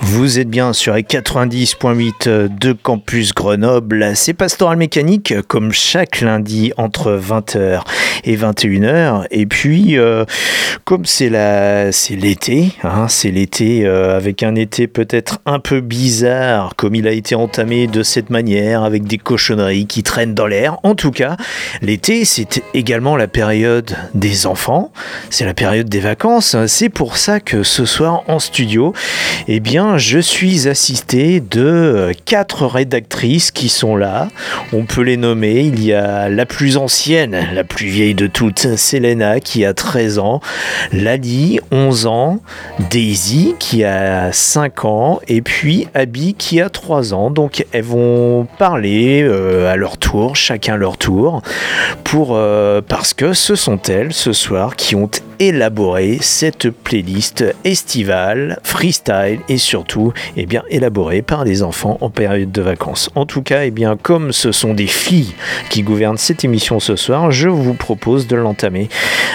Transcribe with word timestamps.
Vous 0.00 0.38
êtes 0.38 0.48
bien 0.48 0.72
sur 0.72 0.94
les 0.94 1.02
90.8 1.02 2.48
de 2.48 2.72
Campus 2.72 3.34
Grenoble. 3.34 4.12
C'est 4.14 4.34
Pastoral 4.34 4.76
Mécanique, 4.76 5.34
comme 5.48 5.72
chaque 5.72 6.20
lundi 6.20 6.72
entre 6.76 7.18
20h 7.18 7.82
et 8.24 8.36
21h. 8.36 9.26
Et 9.30 9.46
puis, 9.46 9.98
euh, 9.98 10.24
comme 10.84 11.04
c'est 11.04 11.28
la, 11.28 11.92
c'est 11.92 12.16
l'été, 12.16 12.72
hein, 12.82 13.06
c'est 13.08 13.30
l'été 13.30 13.86
euh, 13.86 14.16
avec 14.16 14.42
un 14.42 14.54
été 14.54 14.86
peut-être 14.86 15.40
un 15.46 15.58
peu 15.58 15.80
bizarre, 15.80 16.74
comme 16.76 16.94
il 16.94 17.08
a 17.08 17.12
été 17.12 17.34
entamé 17.34 17.86
de 17.86 18.02
cette 18.02 18.30
manière, 18.30 18.84
avec 18.84 19.04
des 19.04 19.18
cochonneries 19.18 19.86
qui 19.86 20.02
traînent 20.02 20.34
dans 20.34 20.46
l'air. 20.46 20.78
En 20.82 20.94
tout 20.94 21.10
cas, 21.10 21.36
l'été, 21.82 22.24
c'est 22.24 22.62
également 22.74 23.16
la 23.16 23.28
période 23.28 23.96
des 24.14 24.46
enfants, 24.46 24.92
c'est 25.30 25.44
la 25.44 25.54
période 25.54 25.88
des 25.88 26.00
vacances. 26.00 26.56
C'est 26.66 26.88
pour 26.88 27.16
ça 27.16 27.40
que 27.40 27.62
ce 27.62 27.84
soir 27.84 28.22
en 28.28 28.38
studio, 28.38 28.92
eh 29.48 29.60
bien, 29.60 29.73
je 29.96 30.20
suis 30.20 30.68
assisté 30.68 31.40
de 31.40 32.12
quatre 32.26 32.66
rédactrices 32.66 33.50
qui 33.50 33.68
sont 33.68 33.96
là. 33.96 34.28
On 34.72 34.84
peut 34.84 35.00
les 35.00 35.16
nommer. 35.16 35.62
Il 35.62 35.82
y 35.82 35.92
a 35.92 36.28
la 36.28 36.46
plus 36.46 36.76
ancienne, 36.76 37.48
la 37.52 37.64
plus 37.64 37.86
vieille 37.86 38.14
de 38.14 38.28
toutes, 38.28 38.76
Selena, 38.76 39.40
qui 39.40 39.64
a 39.64 39.74
13 39.74 40.18
ans, 40.20 40.40
Lali, 40.92 41.58
11 41.72 42.06
ans, 42.06 42.38
Daisy, 42.90 43.56
qui 43.58 43.82
a 43.82 44.32
5 44.32 44.84
ans, 44.84 45.20
et 45.26 45.42
puis 45.42 45.88
Abby, 45.94 46.34
qui 46.34 46.60
a 46.60 46.68
3 46.68 47.12
ans. 47.12 47.30
Donc, 47.30 47.66
elles 47.72 47.82
vont 47.82 48.46
parler 48.58 49.22
euh, 49.24 49.72
à 49.72 49.74
leur 49.74 49.98
tour, 49.98 50.36
chacun 50.36 50.76
leur 50.76 50.98
tour, 50.98 51.42
pour, 52.04 52.36
euh, 52.36 52.80
parce 52.86 53.12
que 53.12 53.32
ce 53.32 53.56
sont 53.56 53.80
elles, 53.88 54.12
ce 54.12 54.32
soir, 54.32 54.76
qui 54.76 54.94
ont 54.94 55.10
élaboré 55.40 56.18
cette 56.20 56.70
playlist 56.70 57.44
estivale, 57.64 58.60
freestyle 58.62 59.40
et 59.48 59.58
surtout 59.64 60.12
eh 60.36 60.46
bien, 60.46 60.62
par 61.26 61.44
des 61.44 61.62
enfants 61.62 61.98
en 62.00 62.10
période 62.10 62.52
de 62.52 62.62
vacances. 62.62 63.10
En 63.14 63.26
tout 63.26 63.42
cas, 63.42 63.64
eh 63.64 63.70
bien, 63.70 63.96
comme 64.00 64.32
ce 64.32 64.52
sont 64.52 64.74
des 64.74 64.86
filles 64.86 65.34
qui 65.70 65.82
gouvernent 65.82 66.18
cette 66.18 66.44
émission 66.44 66.80
ce 66.80 66.96
soir, 66.96 67.30
je 67.30 67.48
vous 67.48 67.74
propose 67.74 68.26
de 68.26 68.36
l'entamer 68.36 68.88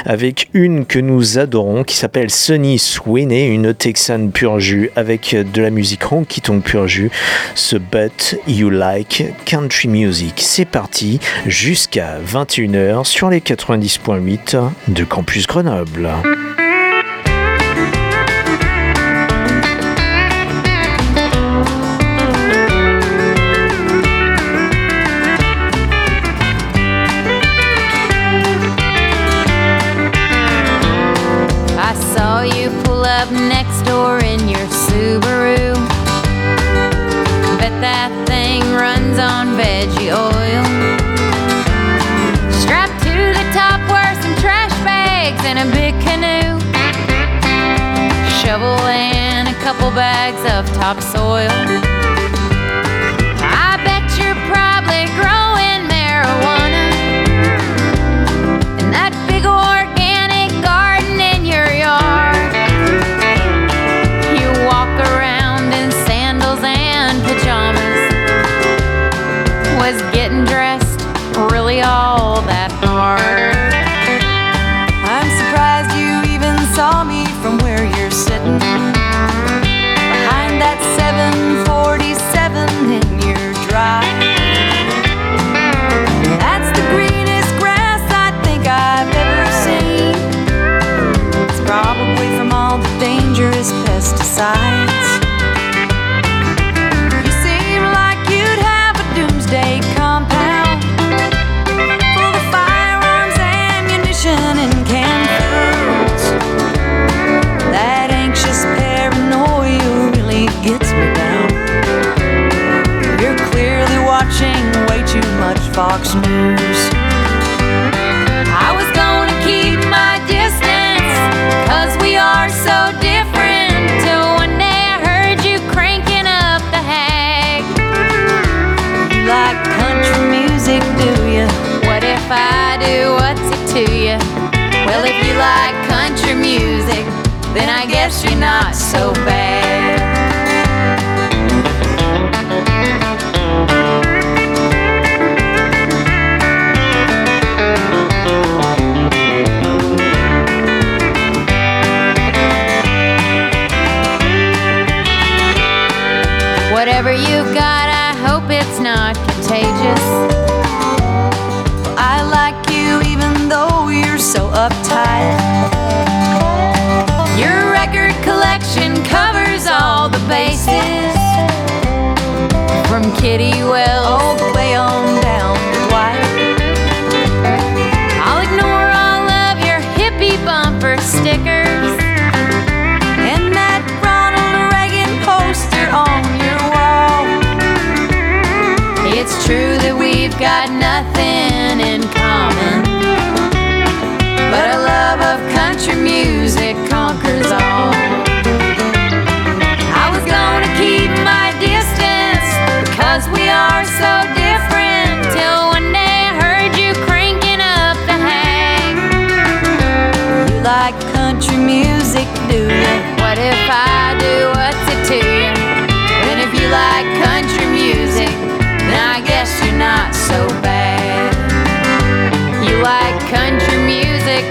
avec 0.06 0.50
une 0.54 0.86
que 0.86 1.00
nous 1.00 1.38
adorons 1.38 1.84
qui 1.84 1.96
s'appelle 1.96 2.30
Sunny 2.30 2.80
Sweeney, 2.80 3.48
une 3.48 3.74
Texane 3.74 4.32
pur 4.32 4.60
jus 4.60 4.92
avec 4.96 5.36
de 5.36 5.62
la 5.62 5.70
musique 5.70 6.12
honky 6.12 6.42
tonk 6.42 6.64
pur 6.64 6.88
jus, 6.88 7.12
ce 7.56 7.76
But 7.76 8.38
You 8.48 8.70
Like 8.70 9.26
Country 9.46 9.88
Music. 9.88 10.36
C'est 10.38 10.66
parti 10.66 11.20
jusqu'à 11.46 12.18
21h 12.26 13.06
sur 13.06 13.30
les 13.30 13.40
90.8 13.40 14.60
de 14.88 15.04
Campus 15.04 15.48
Grenoble. 15.48 16.10
тобою. 51.30 51.69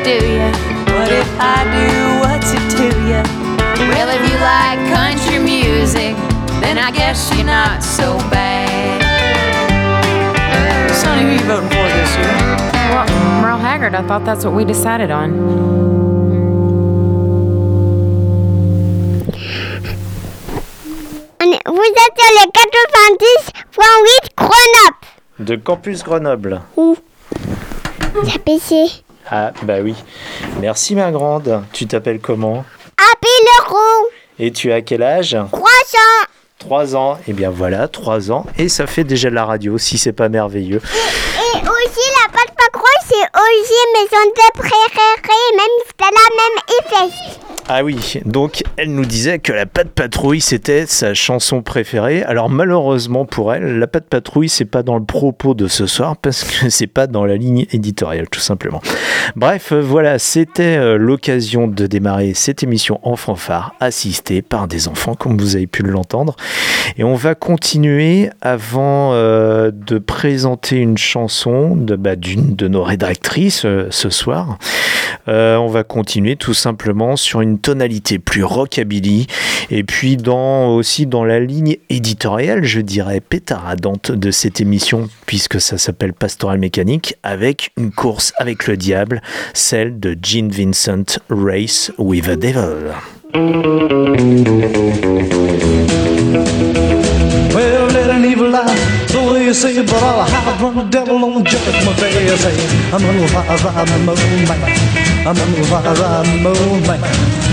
Do 0.08 0.14
you? 0.26 0.48
What 0.96 1.10
if 1.12 1.28
I 1.38 1.56
do 1.76 1.88
what's 2.24 2.50
it 2.58 2.64
to 2.78 2.86
you? 3.08 3.20
Well, 3.92 4.08
if 4.08 4.22
you 4.30 4.36
like 4.40 4.78
country 4.96 5.38
music, 5.38 6.14
then 6.62 6.78
I 6.78 6.90
guess 6.90 7.30
you're 7.34 7.44
not 7.44 7.82
so 7.82 8.16
bad. 8.30 9.04
Sonny, 10.94 11.22
who 11.22 11.28
are 11.28 11.32
you 11.32 11.38
voting 11.40 11.68
for 11.68 11.88
this 11.98 12.16
year? 12.16 12.34
Well, 12.94 13.06
Merle 13.42 13.58
Haggard, 13.58 13.94
I 13.94 14.02
thought 14.06 14.24
that's 14.24 14.44
what 14.44 14.54
we 14.54 14.64
decided 14.64 15.10
on. 15.10 15.28
On 21.40 21.52
est- 21.52 21.62
Vous 21.66 21.82
êtes 21.82 22.18
sur 22.18 22.32
les 22.40 22.50
90.8 22.52 24.30
Grenoble. 24.36 24.96
De 25.38 25.56
Campus 25.56 26.02
Grenoble. 26.02 26.60
La 26.76 28.38
PC. 28.44 29.04
Ah, 29.30 29.52
bah 29.62 29.80
oui. 29.82 29.94
Merci, 30.60 30.94
ma 30.94 31.10
grande. 31.10 31.62
Tu 31.72 31.86
t'appelles 31.86 32.20
comment? 32.20 32.64
Appelez 32.96 33.30
le 33.44 33.70
rond. 33.70 34.08
Et 34.38 34.52
tu 34.52 34.72
as 34.72 34.80
quel 34.80 35.02
âge? 35.02 35.36
300. 35.52 35.68
3 36.58 36.96
ans. 36.96 37.18
Et 37.28 37.32
bien 37.32 37.50
voilà, 37.50 37.88
3 37.88 38.32
ans. 38.32 38.46
Et 38.56 38.68
ça 38.68 38.86
fait 38.86 39.04
déjà 39.04 39.30
de 39.30 39.34
la 39.34 39.44
radio, 39.44 39.78
si 39.78 39.98
c'est 39.98 40.12
pas 40.12 40.28
merveilleux. 40.28 40.80
Et 40.80 41.58
aussi 41.58 42.08
la 42.22 42.32
pâte 42.32 42.54
patrouille, 42.56 43.04
c'est 43.06 43.14
aussi 43.14 43.74
maison 43.94 44.24
de 44.34 44.58
préférée, 44.58 45.48
même 45.56 45.76
c'est 45.86 46.04
la 46.04 46.28
même 46.36 46.58
effet. 46.80 47.10
Ah 47.70 47.84
oui, 47.84 48.20
donc 48.24 48.62
elle 48.78 48.94
nous 48.94 49.04
disait 49.04 49.40
que 49.40 49.52
la 49.52 49.66
Patte 49.66 49.90
Patrouille 49.90 50.40
c'était 50.40 50.86
sa 50.86 51.12
chanson 51.12 51.60
préférée. 51.60 52.22
Alors 52.22 52.48
malheureusement 52.48 53.26
pour 53.26 53.52
elle, 53.52 53.78
la 53.78 53.86
Patte 53.86 54.08
Patrouille 54.08 54.48
c'est 54.48 54.64
pas 54.64 54.82
dans 54.82 54.96
le 54.96 55.04
propos 55.04 55.52
de 55.52 55.68
ce 55.68 55.86
soir 55.86 56.16
parce 56.16 56.44
que 56.44 56.70
c'est 56.70 56.86
pas 56.86 57.06
dans 57.06 57.26
la 57.26 57.36
ligne 57.36 57.66
éditoriale 57.70 58.30
tout 58.30 58.40
simplement. 58.40 58.80
Bref, 59.36 59.74
voilà, 59.74 60.18
c'était 60.18 60.78
euh, 60.78 60.96
l'occasion 60.96 61.68
de 61.68 61.86
démarrer 61.86 62.32
cette 62.32 62.62
émission 62.62 63.00
en 63.02 63.16
fanfare 63.16 63.74
assistée 63.80 64.40
par 64.40 64.66
des 64.66 64.88
enfants 64.88 65.14
comme 65.14 65.36
vous 65.36 65.56
avez 65.56 65.66
pu 65.66 65.82
l'entendre. 65.82 66.36
Et 66.96 67.04
on 67.04 67.16
va 67.16 67.34
continuer 67.34 68.30
avant 68.40 69.12
euh, 69.12 69.70
de 69.70 69.98
présenter 69.98 70.78
une 70.78 70.96
chanson 70.96 71.76
bah, 71.76 72.16
d'une 72.16 72.56
de 72.56 72.66
nos 72.66 72.82
rédactrices 72.82 73.66
euh, 73.66 73.88
ce 73.90 74.08
soir. 74.08 74.58
On 75.26 75.66
va 75.66 75.84
continuer 75.84 76.36
tout 76.36 76.54
simplement 76.54 77.16
sur 77.16 77.42
une 77.42 77.57
tonalité 77.58 78.18
plus 78.18 78.44
rockabilly. 78.44 79.26
Et 79.70 79.84
puis 79.84 80.16
dans, 80.16 80.74
aussi 80.74 81.06
dans 81.06 81.24
la 81.24 81.40
ligne 81.40 81.76
éditoriale, 81.90 82.64
je 82.64 82.80
dirais 82.80 83.20
pétaradante 83.20 84.12
de 84.12 84.30
cette 84.30 84.60
émission 84.60 85.08
puisque 85.26 85.60
ça 85.60 85.78
s'appelle 85.78 86.12
Pastoral 86.12 86.58
Mécanique 86.58 87.14
avec 87.22 87.70
une 87.76 87.90
course 87.90 88.32
avec 88.38 88.66
le 88.66 88.76
diable, 88.76 89.22
celle 89.54 89.98
de 90.00 90.16
Gene 90.20 90.50
Vincent 90.50 91.18
Race 91.28 91.92
with 91.98 92.24
the 92.24 92.38
devil. 92.38 92.94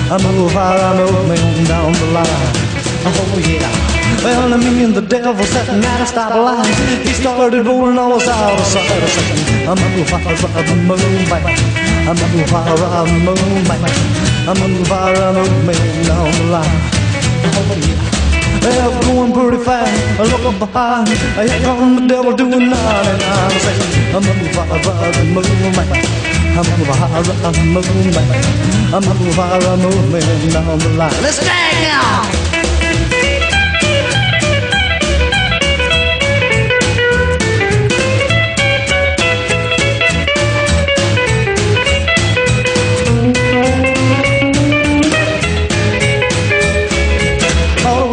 I'm 0.06 0.22
gonna 0.22 0.54
ride, 0.54 0.78
ride 0.78 1.02
the 1.02 1.12
moonlight 1.12 1.68
down 1.68 1.92
the 1.92 2.06
line. 2.14 2.30
Oh 3.10 3.42
yeah. 3.42 3.66
Well, 4.22 4.54
I 4.54 4.58
mean, 4.58 4.94
the 4.94 5.02
devil 5.02 5.44
sitting 5.46 5.82
at 5.82 6.02
a 6.02 6.06
stoplight. 6.06 6.70
He 7.02 7.10
started 7.14 7.66
rolling 7.66 7.98
all 7.98 8.14
us 8.14 8.28
out 8.28 8.54
of 8.54 8.66
sight. 8.68 8.86
I 8.86 9.08
said, 9.10 9.66
I'm 9.66 9.74
gonna 9.74 10.06
ride, 10.06 10.30
ride 10.46 10.68
the 10.70 10.76
moonlight. 10.78 11.58
I'm 12.06 12.14
gonna 12.14 12.46
ride, 12.54 12.80
ride 12.86 13.10
the 13.10 13.18
moonlight. 13.26 13.82
I'm 14.46 14.54
gonna 14.54 14.86
ride, 14.86 15.18
ride 15.18 15.34
the 15.34 15.50
moonlight 15.50 16.06
down 16.06 16.30
the 16.38 16.46
line. 16.54 16.78
Oh 17.50 17.74
yeah. 17.74 18.26
Well, 18.62 18.94
going 19.02 19.34
pretty 19.34 19.64
fast, 19.64 19.90
looking 20.20 20.60
behind. 20.60 21.10
Here 21.10 21.60
come 21.66 21.96
the 21.96 22.06
devil 22.06 22.34
doing 22.36 22.70
99. 22.70 22.78
Saying, 23.58 24.14
I'm 24.14 24.22
gonna 24.22 24.54
ride, 24.54 24.86
ride 24.86 25.14
the 25.18 25.24
moonlight. 25.34 26.25
I'm 26.56 26.62
a 26.62 26.86
fire 26.86 27.36
I'm 27.44 27.54
a 27.54 27.64
movement. 27.66 28.16
I'm 28.94 29.04
a 29.04 29.14
viral 29.36 29.78
movement 29.78 30.56
on 30.56 30.80
the 30.80 30.90
line. 30.98 31.12
Let's 31.22 31.44
drag 31.44 31.74
now. 31.84 32.65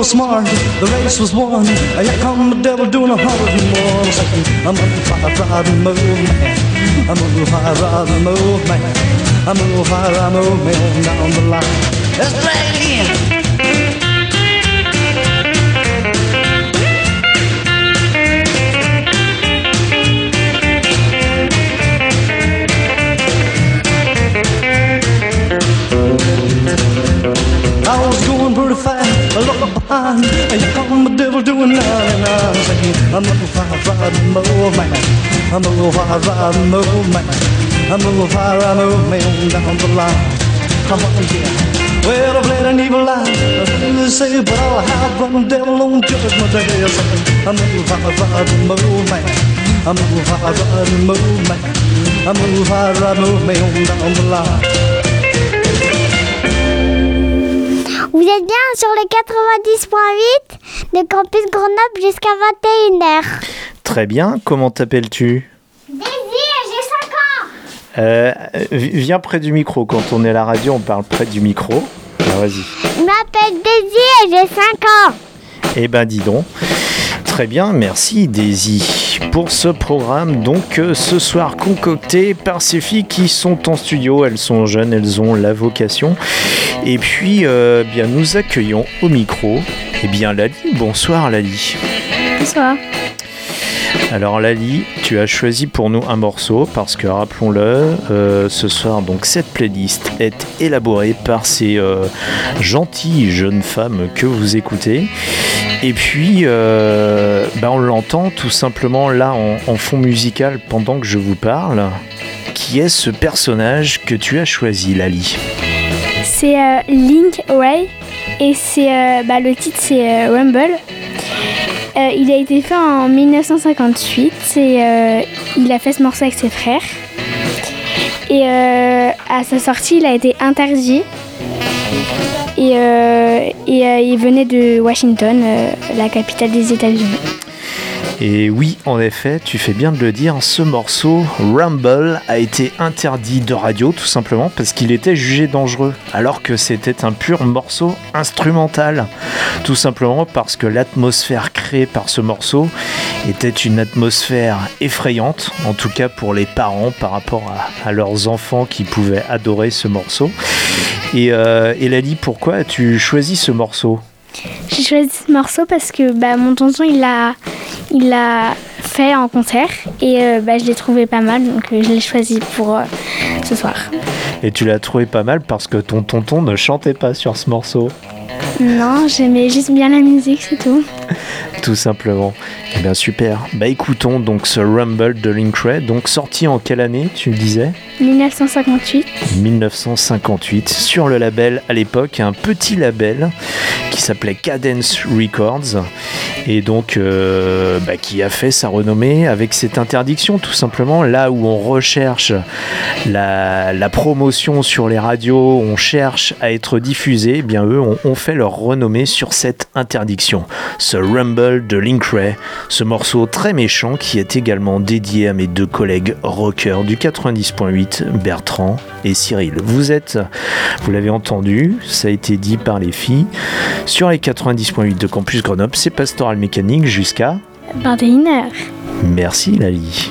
Was 0.03 0.11
smart, 0.11 0.45
the 0.81 0.87
race 0.87 1.21
was 1.21 1.33
won. 1.33 1.65
Here 1.65 2.19
come 2.19 2.51
the 2.51 2.57
devil 2.61 2.87
doing 2.91 3.13
a 3.13 3.17
hundred 3.17 3.51
and. 3.55 4.13
Saying, 4.13 4.67
I'm 4.67 4.75
gonna 4.75 4.97
fire, 5.07 5.37
fire 5.37 5.63
the 5.63 5.71
movement. 5.87 6.29
I'm 7.09 7.15
gonna 7.15 7.47
fire, 7.47 7.75
fire 7.77 8.05
the 8.07 8.19
movement. 8.19 8.83
I'm 9.47 9.57
gonna 9.57 9.85
fire, 9.85 10.13
fire 10.13 10.31
the 10.33 10.39
movement 10.41 11.05
down 11.05 11.31
the 11.31 11.43
line. 11.53 11.63
Let's 12.19 12.33
drag 12.43 12.75
it 12.75 12.83
in. 12.83 13.07
I 27.85 28.07
was 28.07 28.27
going 28.27 28.55
pretty 28.55 28.75
fast, 28.75 29.02
I 29.43 29.59
looked 29.59 29.75
behind. 29.75 30.25
Here 30.25 30.73
come 30.73 31.05
the 31.05 31.11
devil 31.19 31.43
doing 31.43 31.75
99. 31.75 32.55
Saying, 32.63 32.95
I'm 33.11 33.23
gonna 33.27 33.47
fire, 33.51 33.79
fire 33.83 34.11
the 34.11 34.23
movement. 34.31 34.95
I'm 35.51 35.63
gonna 35.63 35.91
fire, 35.91 36.21
fire 36.23 36.53
the 36.53 36.63
movement. 36.71 37.27
I'm 37.91 37.99
gonna 37.99 38.27
fire, 38.31 38.61
fire 38.61 38.75
the 38.79 38.87
movement 38.87 39.51
down 39.51 39.77
the 39.79 39.89
line. 39.99 40.21
Oh 40.95 40.99
yeah. 41.35 42.07
Well, 42.07 42.37
I've 42.37 42.47
led 42.47 42.67
an 42.67 42.81
evil 42.81 43.05
life, 43.05 43.27
they 43.27 44.09
say, 44.09 44.43
but 44.43 44.59
I'll 44.59 44.81
have 44.81 45.21
run 45.21 45.49
the 45.49 45.57
devil 45.57 45.83
on 45.83 46.03
judgment 46.03 46.53
day. 46.53 46.63
Saying, 46.63 47.47
I'm 47.47 47.57
gonna 47.59 47.83
fire, 47.91 48.15
fire 48.15 48.45
the 48.47 48.57
movement. 48.63 49.27
I'm 49.87 49.97
gonna 49.99 50.25
fire, 50.25 50.55
fire 50.55 50.85
the 50.87 50.99
movement. 51.03 51.63
I'm 52.27 52.35
gonna 52.39 52.65
fire, 52.65 52.95
fire 52.95 53.15
the 53.15 53.21
movement 53.21 53.89
down 53.89 54.15
the 54.15 54.23
line. 54.31 55.02
Vous 58.13 58.21
êtes 58.21 58.47
bien 58.47 58.67
sur 58.77 58.89
le 58.95 59.09
90.8 59.09 61.01
de 61.03 61.09
Campus 61.09 61.41
Grenoble 61.51 62.01
jusqu'à 62.03 62.29
21h. 62.65 63.25
Très 63.83 64.07
bien, 64.07 64.37
comment 64.45 64.71
t'appelles-tu? 64.71 65.51
Désir, 65.89 66.05
j'ai 66.67 66.83
5 67.07 67.13
ans. 67.15 67.49
Euh, 67.99 68.33
vi- 68.71 68.91
Viens 69.01 69.19
près 69.19 69.41
du 69.41 69.53
micro, 69.53 69.87
quand 69.87 70.03
on 70.13 70.25
est 70.25 70.31
à 70.31 70.35
la 70.35 70.45
radio 70.45 70.75
on 70.75 70.79
parle 70.79 71.05
près 71.05 71.25
du 71.27 71.41
micro. 71.41 71.83
Alors 72.21 72.41
vas-y. 72.41 72.51
Je 72.83 73.03
m'appelle 73.03 73.55
Désir, 73.63 74.29
j'ai 74.31 74.55
5 74.55 74.85
ans. 74.85 75.15
Eh 75.77 75.89
ben 75.89 76.05
dis 76.05 76.19
donc. 76.19 76.45
Très 77.25 77.47
bien, 77.47 77.73
merci 77.73 78.29
Daisy 78.29 79.12
pour 79.33 79.51
ce 79.51 79.69
programme 79.69 80.43
donc 80.43 80.79
euh, 80.79 80.93
ce 80.93 81.19
soir 81.19 81.57
concocté 81.57 82.35
par 82.35 82.61
ces 82.61 82.83
filles 82.83 83.07
qui 83.07 83.29
sont 83.29 83.69
en 83.69 83.77
studio, 83.77 84.27
elles 84.27 84.37
sont 84.37 84.67
jeunes, 84.67 84.93
elles 84.93 85.21
ont 85.23 85.35
la 85.35 85.55
vocation. 85.55 86.15
Et 86.85 86.99
puis 86.99 87.47
euh, 87.47 87.83
bien 87.83 88.07
nous 88.07 88.37
accueillons 88.37 88.85
au 89.01 89.09
micro 89.09 89.61
eh 90.05 90.09
bien 90.09 90.35
Lali. 90.35 90.55
Bonsoir 90.75 91.31
Lali. 91.31 91.77
Bonsoir. 92.39 92.77
Alors 94.13 94.41
Lali, 94.41 94.85
tu 95.03 95.19
as 95.19 95.27
choisi 95.27 95.67
pour 95.67 95.89
nous 95.89 96.03
un 96.07 96.17
morceau 96.17 96.69
parce 96.75 96.97
que 96.97 97.07
rappelons-le, 97.07 97.97
euh, 98.11 98.49
ce 98.51 98.69
soir 98.69 99.01
donc 99.01 99.25
cette 99.25 99.47
playlist 99.47 100.13
est 100.21 100.47
élaborée 100.61 101.15
par 101.25 101.47
ces 101.47 101.79
euh, 101.79 102.05
gentilles 102.61 103.31
jeunes 103.31 103.63
femmes 103.63 104.11
que 104.15 104.27
vous 104.27 104.57
écoutez. 104.57 105.09
Et 105.83 105.95
puis 105.95 106.43
euh, 106.43 107.47
bah, 107.63 107.71
on 107.71 107.79
l'entend 107.79 108.29
tout 108.29 108.51
simplement 108.51 109.09
là 109.09 109.33
en, 109.33 109.77
fond 109.77 109.97
musical 109.97 110.61
pendant 110.69 111.01
que 111.01 111.07
je 111.07 111.17
vous 111.17 111.35
parle. 111.35 111.83
Qui 112.53 112.81
est 112.81 112.91
ce 112.91 113.09
personnage 113.09 114.05
que 114.05 114.15
tu 114.15 114.39
as 114.39 114.45
choisi 114.45 114.95
Lali? 114.95 115.39
C'est 116.23 116.83
Link 116.87 117.43
Ray 117.49 117.89
et 118.41 118.53
c'est 118.55 119.25
bah, 119.25 119.41
le 119.41 119.55
titre 119.55 119.79
c'est 119.81 120.27
Rumble. 120.29 120.77
Euh, 121.97 122.11
il 122.17 122.31
a 122.31 122.37
été 122.37 122.63
fait 122.63 122.75
en 122.75 123.09
1958 123.09 124.33
et 124.57 124.83
euh, 124.83 125.21
il 125.59 125.71
a 125.71 125.79
fait 125.79 125.93
ce 125.93 126.03
morceau 126.03 126.25
avec 126.25 126.39
ses 126.39 126.49
frères. 126.49 126.83
Et 128.31 128.49
euh, 128.49 129.11
à 129.29 129.45
sa 129.45 129.59
sortie, 129.59 129.99
il 129.99 130.07
a 130.07 130.15
été 130.15 130.35
interdit. 130.41 131.03
Et, 132.57 132.73
et, 133.67 134.03
il 134.05 134.17
venait 134.19 134.45
de 134.45 134.79
Washington, 134.81 135.43
la 135.97 136.09
capitale 136.09 136.51
des 136.51 136.73
États-Unis. 136.73 137.19
Et 138.25 138.51
oui, 138.51 138.79
en 138.87 139.01
effet, 139.01 139.41
tu 139.45 139.59
fais 139.59 139.73
bien 139.73 139.91
de 139.91 139.99
le 139.99 140.13
dire, 140.13 140.37
ce 140.43 140.63
morceau, 140.63 141.25
Rumble, 141.41 142.21
a 142.29 142.39
été 142.39 142.71
interdit 142.79 143.41
de 143.41 143.53
radio 143.53 143.91
tout 143.91 144.07
simplement 144.07 144.49
parce 144.49 144.73
qu'il 144.73 144.93
était 144.93 145.17
jugé 145.17 145.49
dangereux, 145.49 145.93
alors 146.13 146.41
que 146.41 146.57
c'était 146.57 147.05
un 147.05 147.11
pur 147.11 147.43
morceau 147.43 147.97
instrumental. 148.15 149.09
Tout 149.65 149.75
simplement 149.75 150.25
parce 150.25 150.55
que 150.55 150.69
l'atmosphère 150.69 151.53
créée 151.53 151.87
par 151.87 152.09
ce 152.09 152.21
morceau 152.21 152.69
était 153.29 153.49
une 153.49 153.81
atmosphère 153.81 154.69
effrayante, 154.81 155.51
en 155.67 155.73
tout 155.73 155.91
cas 155.91 156.09
pour 156.09 156.33
les 156.33 156.47
parents 156.47 156.93
par 156.93 157.11
rapport 157.11 157.53
à, 157.85 157.91
leurs 157.91 158.29
enfants 158.29 158.67
qui 158.67 158.85
pouvaient 158.85 159.25
adorer 159.29 159.71
ce 159.71 159.89
morceau. 159.89 160.31
Et, 161.13 161.33
euh, 161.33 161.75
Lali, 161.81 162.15
pourquoi 162.15 162.55
as-tu 162.55 163.01
choisi 163.01 163.35
ce 163.35 163.51
morceau? 163.51 163.99
J'ai 164.69 164.85
choisi 164.85 165.11
ce 165.27 165.33
morceau 165.33 165.67
parce 165.67 165.91
que 165.91 166.13
bah, 166.13 166.37
mon 166.37 166.55
tonton 166.55 166.85
il 166.85 167.01
l'a 167.01 167.35
il 167.93 168.09
l'a 168.09 168.55
fait 168.81 169.15
en 169.15 169.29
concert 169.29 169.69
et 170.01 170.23
euh, 170.23 170.41
bah, 170.41 170.59
je 170.59 170.65
l'ai 170.65 170.75
trouvé 170.75 171.07
pas 171.07 171.21
mal 171.21 171.45
donc 171.45 171.73
euh, 171.73 171.83
je 171.83 171.89
l'ai 171.89 172.01
choisi 172.01 172.41
pour 172.57 172.77
euh, 172.77 172.83
ce 173.45 173.55
soir. 173.55 173.75
Et 174.43 174.51
tu 174.51 174.65
l'as 174.65 174.79
trouvé 174.79 175.07
pas 175.07 175.23
mal 175.23 175.41
parce 175.41 175.67
que 175.67 175.77
ton 175.77 176.03
tonton 176.03 176.43
ne 176.43 176.57
chantait 176.57 176.95
pas 176.95 177.15
sur 177.15 177.37
ce 177.37 177.49
morceau. 177.49 177.89
Non, 178.61 179.07
j'aimais 179.09 179.49
juste 179.49 179.71
bien 179.73 179.89
la 179.89 180.01
musique, 180.01 180.43
c'est 180.43 180.59
tout. 180.59 180.85
Tout 181.63 181.75
simplement. 181.75 182.33
Eh 182.77 182.81
bien 182.81 182.95
super. 182.95 183.47
Bah 183.55 183.67
écoutons 183.67 184.19
donc 184.19 184.47
ce 184.47 184.61
Rumble 184.61 185.21
de 185.21 185.31
Link 185.31 185.57
Ray, 185.57 185.81
donc 185.81 186.09
sorti 186.09 186.47
en 186.47 186.59
quelle 186.59 186.81
année 186.81 187.09
tu 187.15 187.31
le 187.31 187.37
disais? 187.37 187.73
1958. 188.01 189.07
1958 189.37 190.69
sur 190.69 191.09
le 191.09 191.19
label 191.19 191.63
à 191.69 191.73
l'époque, 191.73 192.21
un 192.21 192.33
petit 192.33 192.77
label 192.77 193.31
qui 193.91 194.01
s'appelait 194.01 194.35
Cadence 194.35 195.05
Records 195.05 195.85
et 196.47 196.63
donc 196.63 196.97
euh, 196.97 197.79
bah, 197.81 197.97
qui 197.97 198.23
a 198.23 198.31
fait 198.31 198.51
sa 198.51 198.69
renommée 198.69 199.29
avec 199.29 199.53
cette 199.55 199.79
interdiction 199.79 200.39
tout 200.39 200.53
simplement 200.53 201.03
là 201.03 201.31
où 201.31 201.47
on 201.47 201.59
recherche 201.59 202.33
la, 203.07 203.73
la 203.73 203.89
promotion 203.91 204.63
sur 204.63 204.89
les 204.89 204.99
radios, 204.99 205.61
on 205.61 205.77
cherche 205.77 206.35
à 206.41 206.53
être 206.53 206.79
diffusé, 206.79 207.35
eh 207.39 207.43
bien 207.43 207.65
eux 207.65 207.81
ont 207.81 208.15
fait 208.15 208.32
leur 208.35 208.57
renommée 208.57 209.07
sur 209.07 209.33
cette 209.33 209.69
interdiction. 209.75 210.45
Ce 210.79 210.97
Rumble 210.97 211.67
de 211.67 211.77
Link 211.77 212.05
Ray, 212.05 212.37
ce 212.69 212.85
morceau 212.85 213.27
très 213.27 213.53
méchant 213.53 213.97
qui 213.97 214.19
est 214.19 214.37
également 214.37 214.81
dédié 214.81 215.29
à 215.29 215.33
mes 215.33 215.47
deux 215.47 215.67
collègues 215.67 216.17
rockers 216.23 216.85
du 216.85 216.97
90.8, 216.97 218.11
Bertrand 218.23 218.77
et 219.05 219.15
Cyril. 219.15 219.55
Vous 219.63 219.93
êtes, 219.93 220.19
vous 220.83 220.91
l'avez 220.91 221.11
entendu, 221.11 221.77
ça 221.87 222.09
a 222.09 222.11
été 222.11 222.37
dit 222.37 222.57
par 222.57 222.79
les 222.79 222.93
filles, 222.93 223.27
sur 223.87 224.09
les 224.09 224.19
90.8 224.19 224.99
de 224.99 225.07
Campus 225.07 225.43
Grenoble, 225.43 225.77
c'est 225.77 225.91
Pastoral 225.91 226.37
Mécanique 226.37 226.87
jusqu'à 226.87 227.39
21h. 227.83 228.51
Merci 229.05 229.57
Lali. 229.57 230.11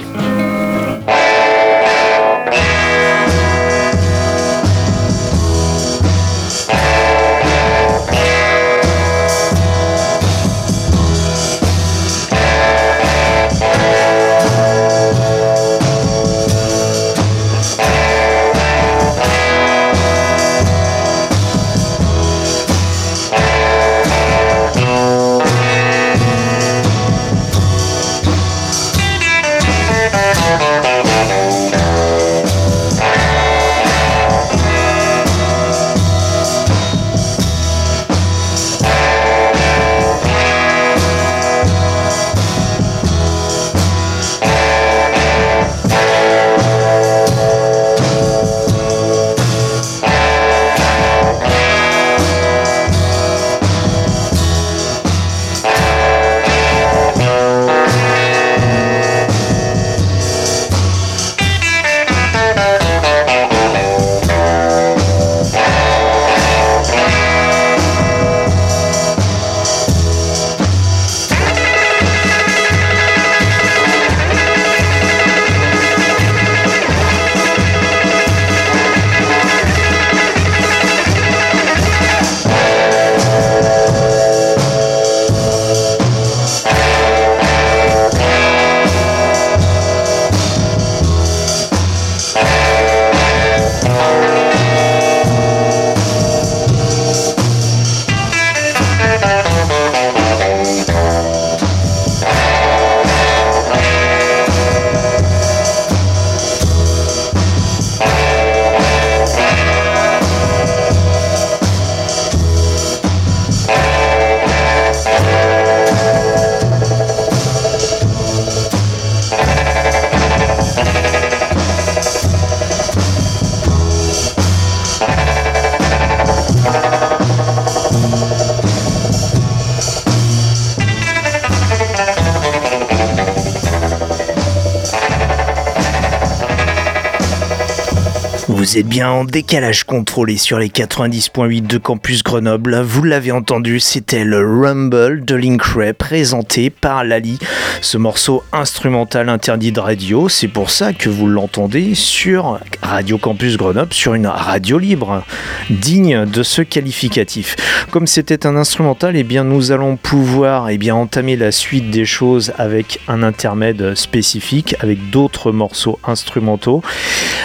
Vous 138.72 138.78
êtes 138.78 138.88
bien 138.88 139.10
en 139.10 139.26
décalage 139.26 139.84
contrôlé 139.84 140.38
sur 140.38 140.58
les 140.58 140.70
90.8 140.70 141.68
de 141.68 141.78
Campus 141.78 142.24
Grenoble. 142.24 142.80
Vous 142.80 143.04
l'avez 143.04 143.34
entendu, 143.34 143.82
c'était 143.82 144.24
le 144.24 144.40
Rumble 144.40 145.26
de 145.26 145.36
Link 145.36 145.62
Ray 145.62 145.92
présenté 145.92 146.70
par 146.70 147.04
Lali. 147.04 147.38
Ce 147.82 147.98
morceau 147.98 148.44
instrumental 148.54 149.28
interdit 149.28 149.74
de 149.74 149.82
radio, 149.82 150.30
c'est 150.30 150.48
pour 150.48 150.70
ça 150.70 150.94
que 150.94 151.10
vous 151.10 151.28
l'entendez 151.28 151.96
sur 151.96 152.62
Radio 152.82 153.18
Campus 153.18 153.58
Grenoble, 153.58 153.92
sur 153.92 154.14
une 154.14 154.28
radio 154.28 154.78
libre, 154.78 155.26
digne 155.70 156.26
de 156.26 156.42
ce 156.42 156.62
qualificatif. 156.62 157.58
Comme 157.92 158.08
c'était 158.08 158.48
un 158.48 158.56
instrumental, 158.56 159.18
eh 159.18 159.24
bien 159.24 159.44
nous 159.44 159.74
allons 159.74 159.98
pouvoir 159.98 160.70
eh 160.70 160.92
entamer 160.92 161.36
la 161.36 161.52
suite 161.52 161.92
des 161.92 162.06
choses 162.06 162.54
avec 162.58 163.02
un 163.10 163.22
intermède 163.22 163.96
spécifique, 163.96 164.78
avec 164.80 165.10
d'autres 165.10 165.52
morceaux 165.52 166.00
instrumentaux, 166.06 166.82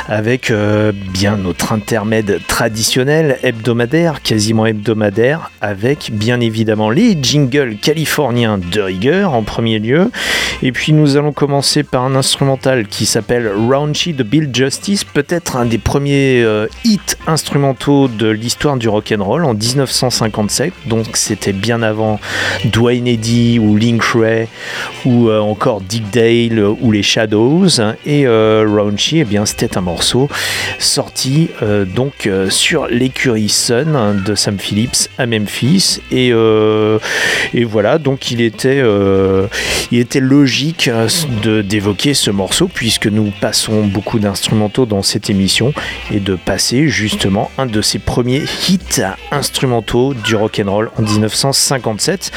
avec 0.08 0.50
euh, 0.50 0.92
bien 0.92 1.36
notre 1.36 1.72
intermède 1.72 2.40
traditionnel 2.46 3.38
hebdomadaire, 3.42 4.22
quasiment 4.22 4.66
hebdomadaire, 4.66 5.50
avec 5.66 6.10
bien 6.12 6.40
évidemment 6.40 6.90
les 6.90 7.18
jingles 7.20 7.76
californiens 7.76 8.58
de 8.58 8.80
rigueur 8.80 9.34
en 9.34 9.42
premier 9.42 9.78
lieu. 9.78 10.10
Et 10.62 10.72
puis 10.72 10.92
nous 10.92 11.16
allons 11.16 11.32
commencer 11.32 11.82
par 11.82 12.04
un 12.04 12.14
instrumental 12.14 12.86
qui 12.86 13.04
s'appelle 13.04 13.50
Raunchy 13.68 14.12
de 14.12 14.22
Bill 14.22 14.50
Justice, 14.52 15.04
peut-être 15.04 15.56
un 15.56 15.66
des 15.66 15.78
premiers 15.78 16.42
euh, 16.42 16.66
hits 16.84 17.16
instrumentaux 17.26 18.08
de 18.08 18.28
l'histoire 18.28 18.76
du 18.76 18.88
rock'n'roll 18.88 19.44
en 19.44 19.54
1957. 19.54 20.72
Donc 20.86 21.06
c'était 21.14 21.52
bien 21.52 21.82
avant 21.82 22.20
Dwayne 22.64 23.06
Eddy 23.06 23.58
ou 23.58 23.76
Link 23.76 24.02
Ray 24.02 24.48
ou 25.04 25.28
euh, 25.28 25.40
encore 25.40 25.80
Dick 25.80 26.10
Dale 26.10 26.60
ou 26.80 26.92
les 26.92 27.02
Shadows. 27.02 27.80
Et 28.04 28.26
euh, 28.26 28.66
Raunchy, 28.68 29.18
eh 29.18 29.24
bien 29.24 29.46
c'était 29.46 29.76
un 29.76 29.80
morceau 29.80 30.28
sorti 30.78 31.50
euh, 31.62 31.84
donc 31.84 32.28
sur 32.50 32.86
l'écurie 32.86 33.48
Sun 33.48 34.22
de 34.24 34.34
Sam 34.34 34.58
Phillips 34.58 35.08
à 35.18 35.26
Memphis. 35.26 35.55
Et, 35.62 36.32
euh, 36.32 36.98
et 37.54 37.64
voilà, 37.64 37.98
donc 37.98 38.30
il 38.30 38.40
était, 38.40 38.80
euh, 38.82 39.46
logique 40.14 40.88
euh, 40.88 41.62
d'évoquer 41.62 42.14
ce 42.14 42.30
morceau 42.30 42.68
puisque 42.68 43.06
nous 43.06 43.32
passons 43.40 43.86
beaucoup 43.86 44.18
d'instrumentaux 44.18 44.86
dans 44.86 45.02
cette 45.02 45.30
émission 45.30 45.72
et 46.12 46.20
de 46.20 46.34
passer 46.34 46.88
justement 46.88 47.50
un 47.58 47.66
de 47.66 47.80
ses 47.82 47.98
premiers 47.98 48.42
hits 48.68 49.02
instrumentaux 49.30 50.14
du 50.14 50.34
rock'n'roll 50.36 50.90
en 50.96 51.02
1957. 51.02 52.32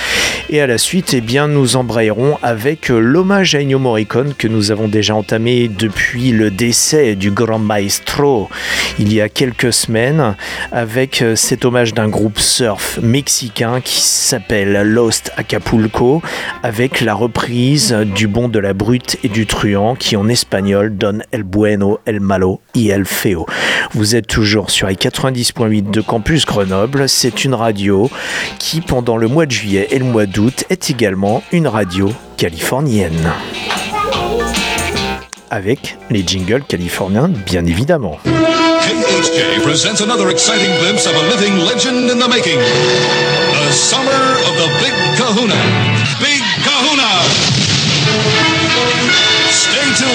Et 0.49 0.61
à 0.61 0.67
la 0.67 0.77
suite, 0.77 1.13
eh 1.13 1.21
bien, 1.21 1.47
nous 1.47 1.75
embrayerons 1.75 2.37
avec 2.41 2.89
l'hommage 2.89 3.55
à 3.55 3.59
Ennio 3.59 3.79
Morricone 3.79 4.33
que 4.37 4.47
nous 4.47 4.71
avons 4.71 4.87
déjà 4.87 5.15
entamé 5.15 5.67
depuis 5.67 6.31
le 6.31 6.51
décès 6.51 7.15
du 7.15 7.31
grand 7.31 7.59
maestro 7.59 8.49
il 8.97 9.13
y 9.13 9.21
a 9.21 9.29
quelques 9.29 9.73
semaines 9.73 10.35
avec 10.71 11.23
cet 11.35 11.65
hommage 11.65 11.93
d'un 11.93 12.09
groupe 12.09 12.39
surf 12.39 12.98
mexicain 13.01 13.81
qui 13.81 14.01
s'appelle 14.01 14.81
Lost 14.83 15.31
Acapulco 15.37 16.21
avec 16.63 17.01
la 17.01 17.13
reprise 17.13 17.93
du 18.15 18.27
bon 18.27 18.47
de 18.47 18.59
la 18.59 18.73
brute 18.73 19.17
et 19.23 19.29
du 19.29 19.45
truand 19.45 19.95
qui 19.95 20.15
en 20.15 20.27
espagnol 20.27 20.95
donne 20.95 21.23
El 21.31 21.43
bueno, 21.43 21.99
El 22.05 22.19
malo 22.19 22.61
y 22.75 22.89
El 22.89 23.05
feo. 23.05 23.45
Vous 23.93 24.15
êtes 24.15 24.27
toujours 24.27 24.69
sur 24.69 24.87
les 24.87 24.95
90.8 24.95 25.91
de 25.91 26.01
Campus 26.01 26.45
Grenoble. 26.45 27.09
C'est 27.09 27.45
une 27.45 27.53
radio 27.53 28.09
qui, 28.57 28.81
pendant 28.81 29.17
le 29.17 29.27
mois 29.27 29.45
de 29.45 29.51
juillet 29.51 29.87
et 29.91 29.99
le 29.99 30.05
mois 30.05 30.25
d'août, 30.25 30.65
est 30.69 30.89
également 30.89 31.43
une 31.51 31.67
radio 31.67 32.11
californienne. 32.37 33.31
Avec 35.49 35.97
les 36.09 36.23
jingles 36.25 36.63
californiens, 36.67 37.27
bien 37.27 37.65
évidemment. 37.65 38.19
KHJ 39.09 39.63
presents 39.63 40.01
another 40.01 40.29
exciting 40.29 40.69
glimpse 40.77 41.07
of 41.07 41.15
a 41.15 41.23
living 41.33 41.57
legend 41.57 42.11
in 42.11 42.19
the 42.19 42.29
making. 42.29 42.59
The 42.59 43.71
summer 43.71 44.21
of 44.45 44.53
the 44.61 44.69
Big 44.85 44.93
Kahuna. 45.17 45.57
Big 46.21 46.41
Kahuna! 46.61 46.88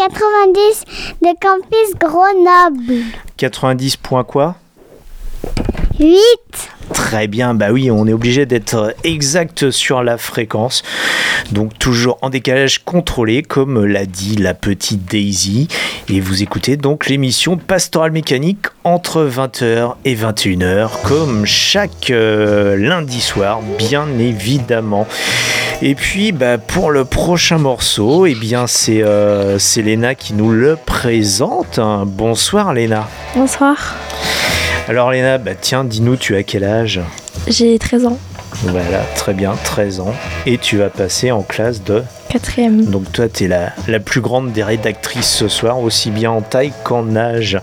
90 0.00 0.84
de 1.20 1.28
Campus 1.38 1.94
Grenoble. 2.00 3.04
90 3.36 3.96
points 3.98 4.24
quoi? 4.24 4.54
8. 5.98 6.16
Très 6.94 7.26
bien, 7.28 7.52
bah 7.52 7.66
oui, 7.70 7.90
on 7.90 8.06
est 8.06 8.12
obligé 8.14 8.46
d'être 8.46 8.94
exact 9.04 9.70
sur 9.70 10.02
la 10.02 10.16
fréquence. 10.16 10.82
Donc 11.52 11.78
toujours 11.78 12.16
en 12.22 12.30
décalage 12.30 12.82
contrôlé, 12.82 13.42
comme 13.42 13.84
l'a 13.84 14.06
dit 14.06 14.36
la 14.36 14.54
petite 14.54 15.04
Daisy. 15.04 15.68
Et 16.08 16.20
vous 16.20 16.42
écoutez 16.42 16.78
donc 16.78 17.06
l'émission 17.06 17.58
Pastorale 17.58 18.12
Mécanique 18.12 18.66
entre 18.84 19.28
20h 19.28 19.96
et 20.06 20.14
21h, 20.14 21.02
comme 21.04 21.44
chaque 21.44 22.10
euh, 22.10 22.74
lundi 22.76 23.20
soir, 23.20 23.60
bien 23.78 24.08
évidemment. 24.18 25.06
Et 25.82 25.94
puis 25.94 26.32
bah, 26.32 26.58
pour 26.58 26.90
le 26.90 27.06
prochain 27.06 27.56
morceau, 27.56 28.26
eh 28.26 28.34
bien 28.34 28.66
c'est 28.66 29.02
euh, 29.02 29.58
Léna 29.76 30.14
qui 30.14 30.34
nous 30.34 30.50
le 30.50 30.76
présente. 30.76 31.80
Bonsoir 32.06 32.74
Léna. 32.74 33.08
Bonsoir, 33.34 33.96
Alors 34.88 35.10
Léna, 35.10 35.38
bah 35.38 35.52
tiens, 35.58 35.84
dis-nous, 35.84 36.16
tu 36.16 36.36
as 36.36 36.42
quel 36.42 36.64
âge? 36.64 37.00
J'ai 37.48 37.78
13 37.78 38.04
ans, 38.06 38.18
Voilà, 38.64 39.00
très 39.16 39.32
bien, 39.32 39.54
13 39.64 40.00
ans. 40.00 40.14
Et 40.44 40.58
tu 40.58 40.76
vas 40.76 40.90
passer 40.90 41.30
en 41.30 41.40
classe 41.40 41.82
de... 41.82 42.02
quatrième. 42.28 42.84
Donc 42.84 43.10
toi, 43.10 43.28
tu 43.30 43.44
es 43.44 43.48
la, 43.48 43.72
la 43.88 44.00
plus 44.00 44.20
grande 44.20 44.52
des 44.52 44.62
rédactrices 44.62 45.30
ce 45.30 45.48
soir, 45.48 45.80
aussi 45.80 46.10
bien 46.10 46.30
en 46.30 46.42
taille 46.42 46.72
qu'en 46.84 47.16
âge. 47.16 47.58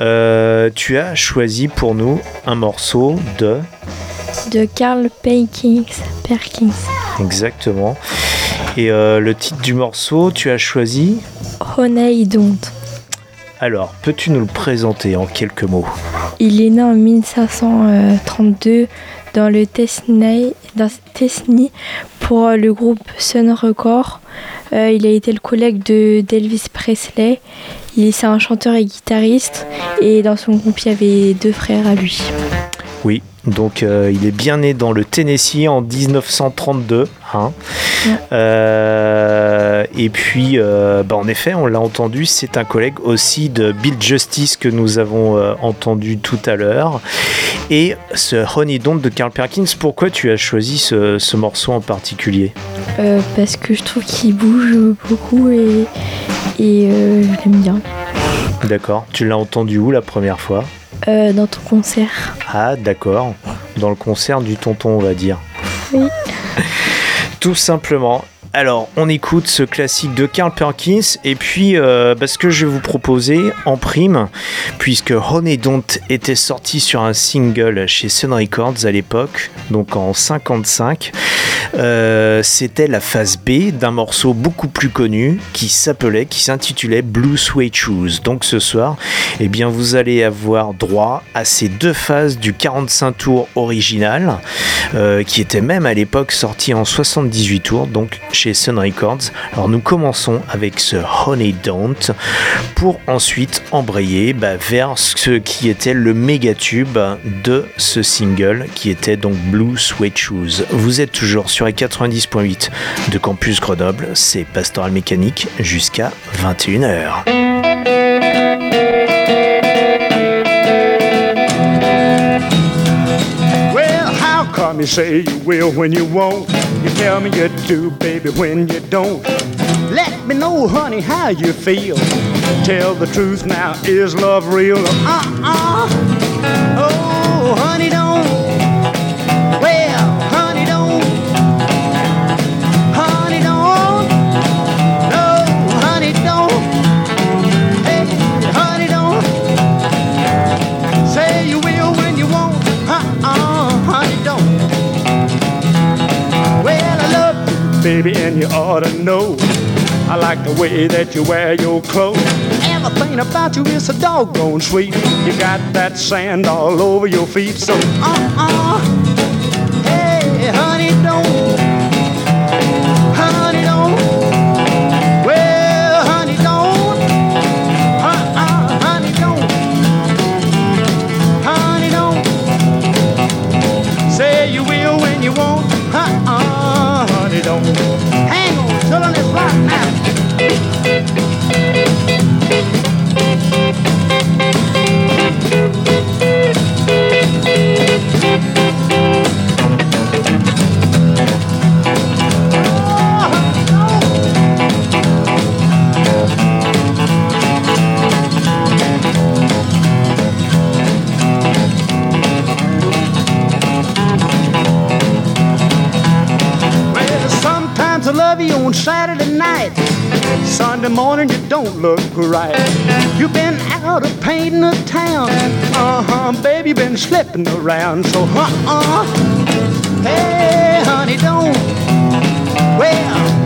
Euh, 0.00 0.70
tu 0.74 0.98
as 0.98 1.14
choisi 1.14 1.68
pour 1.68 1.94
nous 1.94 2.20
un 2.46 2.56
morceau 2.56 3.14
de... 3.38 3.58
De 4.50 4.64
Carl 4.64 5.08
Perkins. 5.22 5.84
Perkins. 6.26 6.70
Exactement. 7.20 7.96
Et 8.76 8.90
euh, 8.90 9.20
le 9.20 9.34
titre 9.34 9.60
du 9.60 9.74
morceau, 9.74 10.30
tu 10.30 10.50
as 10.50 10.58
choisi... 10.58 11.18
Honey 11.76 12.24
Don't. 12.24 12.58
Alors, 13.60 13.92
peux-tu 14.02 14.30
nous 14.30 14.40
le 14.40 14.46
présenter 14.46 15.16
en 15.16 15.26
quelques 15.26 15.64
mots? 15.64 15.86
Il 16.38 16.62
est 16.62 16.70
né 16.70 16.82
en 16.82 16.94
1532 16.94 18.86
dans 19.34 19.48
le 19.48 19.66
Tesney, 19.66 20.54
dans 20.76 20.88
pour 22.20 22.50
le 22.50 22.72
groupe 22.72 23.00
Sun 23.18 23.50
Record. 23.50 24.20
Euh, 24.72 24.90
il 24.92 25.06
a 25.06 25.10
été 25.10 25.32
le 25.32 25.40
collègue 25.40 25.82
de 25.82 26.20
d'Elvis 26.20 26.66
Presley. 26.72 27.40
Il 27.96 28.12
c'est 28.12 28.26
un 28.26 28.38
chanteur 28.38 28.74
et 28.74 28.84
guitariste 28.84 29.66
et 30.00 30.22
dans 30.22 30.36
son 30.36 30.52
groupe 30.52 30.78
il 30.80 30.88
y 30.88 30.92
avait 30.92 31.34
deux 31.34 31.52
frères 31.52 31.86
à 31.86 31.94
lui. 31.94 32.20
Oui, 33.04 33.22
donc 33.50 33.82
euh, 33.82 34.10
il 34.12 34.26
est 34.26 34.32
bien 34.32 34.58
né 34.58 34.74
dans 34.74 34.92
le 34.92 35.04
Tennessee 35.04 35.68
en 35.68 35.80
1932. 35.80 37.08
hein. 37.34 37.52
Euh, 38.32 39.84
et 39.96 40.08
puis, 40.08 40.58
euh, 40.58 41.02
bah, 41.02 41.16
en 41.16 41.28
effet, 41.28 41.54
on 41.54 41.66
l'a 41.66 41.80
entendu, 41.80 42.26
c'est 42.26 42.56
un 42.56 42.64
collègue 42.64 43.00
aussi 43.02 43.48
de 43.48 43.72
Bill 43.72 43.94
Justice 44.00 44.56
que 44.56 44.68
nous 44.68 44.98
avons 44.98 45.38
entendu 45.62 46.18
tout 46.18 46.38
à 46.46 46.56
l'heure. 46.56 47.00
Et 47.70 47.96
ce 48.14 48.36
Honey 48.56 48.78
Don't 48.78 49.00
de 49.00 49.08
Carl 49.08 49.30
Perkins, 49.30 49.64
pourquoi 49.78 50.10
tu 50.10 50.30
as 50.30 50.36
choisi 50.36 50.78
ce, 50.78 51.18
ce 51.18 51.36
morceau 51.36 51.72
en 51.72 51.80
particulier? 51.80 52.52
Parce 53.36 53.56
que 53.56 53.74
je 53.74 53.82
trouve 53.82 54.04
qu'il 54.04 54.34
bouge 54.34 54.76
beaucoup 55.08 55.50
et, 55.50 55.84
et 56.58 56.90
je 56.90 57.44
l'aime 57.44 57.60
bien. 57.60 57.80
D'accord, 58.68 59.06
tu 59.14 59.26
l'as 59.26 59.38
entendu 59.38 59.78
où 59.78 59.90
la 59.90 60.02
première 60.02 60.38
fois 60.40 60.62
Euh, 61.08 61.32
dans 61.32 61.46
ton 61.46 61.60
concert. 61.62 62.36
Ah, 62.52 62.76
d'accord, 62.76 63.32
dans 63.78 63.88
le 63.88 63.94
concert 63.94 64.42
du 64.42 64.56
tonton, 64.56 64.90
on 64.90 64.98
va 64.98 65.14
dire. 65.14 65.38
Oui. 65.94 66.06
Tout 67.40 67.54
simplement. 67.54 68.26
Alors, 68.54 68.88
on 68.96 69.10
écoute 69.10 69.46
ce 69.46 69.62
classique 69.62 70.14
de 70.14 70.24
Carl 70.24 70.52
Perkins 70.54 71.18
et 71.22 71.34
puis 71.34 71.76
euh, 71.76 72.14
bah, 72.14 72.26
ce 72.26 72.38
que 72.38 72.48
je 72.48 72.64
vais 72.64 72.72
vous 72.72 72.80
proposer 72.80 73.40
en 73.66 73.76
prime, 73.76 74.28
puisque 74.78 75.12
Honey 75.12 75.58
Don't 75.58 75.82
était 76.08 76.34
sorti 76.34 76.80
sur 76.80 77.02
un 77.02 77.12
single 77.12 77.86
chez 77.86 78.08
Sun 78.08 78.32
Records 78.32 78.86
à 78.86 78.90
l'époque, 78.90 79.50
donc 79.70 79.96
en 79.96 80.14
55, 80.14 81.12
euh, 81.74 82.42
c'était 82.42 82.86
la 82.86 83.00
phase 83.00 83.36
B 83.36 83.70
d'un 83.70 83.90
morceau 83.90 84.32
beaucoup 84.32 84.68
plus 84.68 84.88
connu 84.88 85.38
qui 85.52 85.68
s'appelait, 85.68 86.24
qui 86.24 86.40
s'intitulait 86.40 87.02
Blue 87.02 87.36
Suede 87.36 87.74
Shoes. 87.74 88.20
Donc 88.24 88.44
ce 88.44 88.58
soir, 88.58 88.96
eh 89.40 89.48
bien, 89.48 89.68
vous 89.68 89.94
allez 89.94 90.22
avoir 90.24 90.72
droit 90.72 91.22
à 91.34 91.44
ces 91.44 91.68
deux 91.68 91.92
phases 91.92 92.38
du 92.38 92.54
45 92.54 93.12
tours 93.12 93.48
original, 93.56 94.38
euh, 94.94 95.22
qui 95.22 95.42
était 95.42 95.60
même 95.60 95.84
à 95.84 95.92
l'époque 95.92 96.32
sorti 96.32 96.72
en 96.72 96.86
78 96.86 97.60
tours, 97.60 97.86
donc 97.86 98.20
chez 98.38 98.54
Sun 98.54 98.78
Records. 98.78 99.32
Alors 99.52 99.68
nous 99.68 99.80
commençons 99.80 100.40
avec 100.48 100.78
ce 100.78 100.96
Honey 101.26 101.52
Don't 101.64 102.12
pour 102.76 103.00
ensuite 103.08 103.64
embrayer 103.72 104.32
bah, 104.32 104.56
vers 104.56 104.96
ce 104.96 105.38
qui 105.38 105.68
était 105.68 105.92
le 105.92 106.14
méga 106.14 106.54
tube 106.54 106.98
de 107.44 107.66
ce 107.76 108.02
single 108.02 108.66
qui 108.76 108.90
était 108.90 109.16
donc 109.16 109.34
Blue 109.50 109.76
Suede 109.76 110.16
Shoes. 110.16 110.64
Vous 110.70 111.00
êtes 111.00 111.12
toujours 111.12 111.50
sur 111.50 111.66
les 111.66 111.72
90.8 111.72 112.70
de 113.10 113.18
Campus 113.18 113.60
Grenoble, 113.60 114.10
c'est 114.14 114.44
Pastoral 114.44 114.92
Mécanique 114.92 115.48
jusqu'à 115.58 116.12
21h. 116.40 117.47
Come 124.78 124.86
say 124.86 125.20
you 125.20 125.38
will 125.38 125.72
when 125.72 125.92
you 125.92 126.04
won't? 126.04 126.48
You 126.84 126.90
tell 126.90 127.20
me 127.20 127.30
you 127.30 127.48
do, 127.66 127.90
baby, 127.90 128.30
when 128.30 128.68
you 128.68 128.78
don't. 128.78 129.22
Let 129.90 130.24
me 130.24 130.36
know, 130.36 130.68
honey, 130.68 131.00
how 131.00 131.28
you 131.28 131.52
feel. 131.52 131.96
Tell 132.64 132.94
the 132.94 133.06
truth 133.06 133.44
now, 133.44 133.72
is 133.84 134.14
love 134.14 134.54
real? 134.54 134.78
Uh-uh. 134.78 135.88
Oh, 136.78 137.54
honey, 137.58 137.88
don't. 137.88 138.24
Well, 139.60 139.87
baby, 157.88 158.14
and 158.16 158.36
you 158.38 158.46
ought 158.48 158.84
to 158.84 158.92
know. 159.02 159.34
I 160.12 160.16
like 160.16 160.44
the 160.44 160.54
way 160.60 160.88
that 160.88 161.14
you 161.14 161.22
wear 161.22 161.54
your 161.54 161.80
clothes. 161.80 162.22
Everything 162.76 163.18
about 163.18 163.56
you 163.56 163.64
is 163.64 163.86
so 163.86 163.94
doggone 163.94 164.60
sweet. 164.60 164.94
You 165.26 165.32
got 165.38 165.60
that 165.72 165.96
sand 165.96 166.44
all 166.44 166.82
over 166.82 167.06
your 167.06 167.26
feet, 167.26 167.54
so 167.54 167.72
uh-uh. 167.74 168.78
Hey, 169.84 170.50
honey, 170.52 170.90
don't. 171.02 171.67
Love 218.38 218.48
you 218.48 218.66
on 218.66 218.74
Saturday 218.74 219.32
night. 219.32 219.74
Sunday 220.46 220.88
morning 220.88 221.28
you 221.28 221.48
don't 221.48 221.76
look 221.78 222.00
right. 222.14 222.54
You've 223.18 223.32
been 223.32 223.58
out 223.82 224.04
of 224.04 224.20
painting 224.20 224.60
the 224.60 224.82
town. 224.86 225.28
Uh 225.74 226.02
huh, 226.02 226.42
baby, 226.42 226.72
been 226.72 226.96
slipping 226.96 227.48
around. 227.48 228.06
So, 228.06 228.24
uh 228.28 228.48
uh. 228.66 229.04
Hey, 230.02 230.82
honey, 230.84 231.16
don't. 231.16 231.56
Well, 232.78 233.37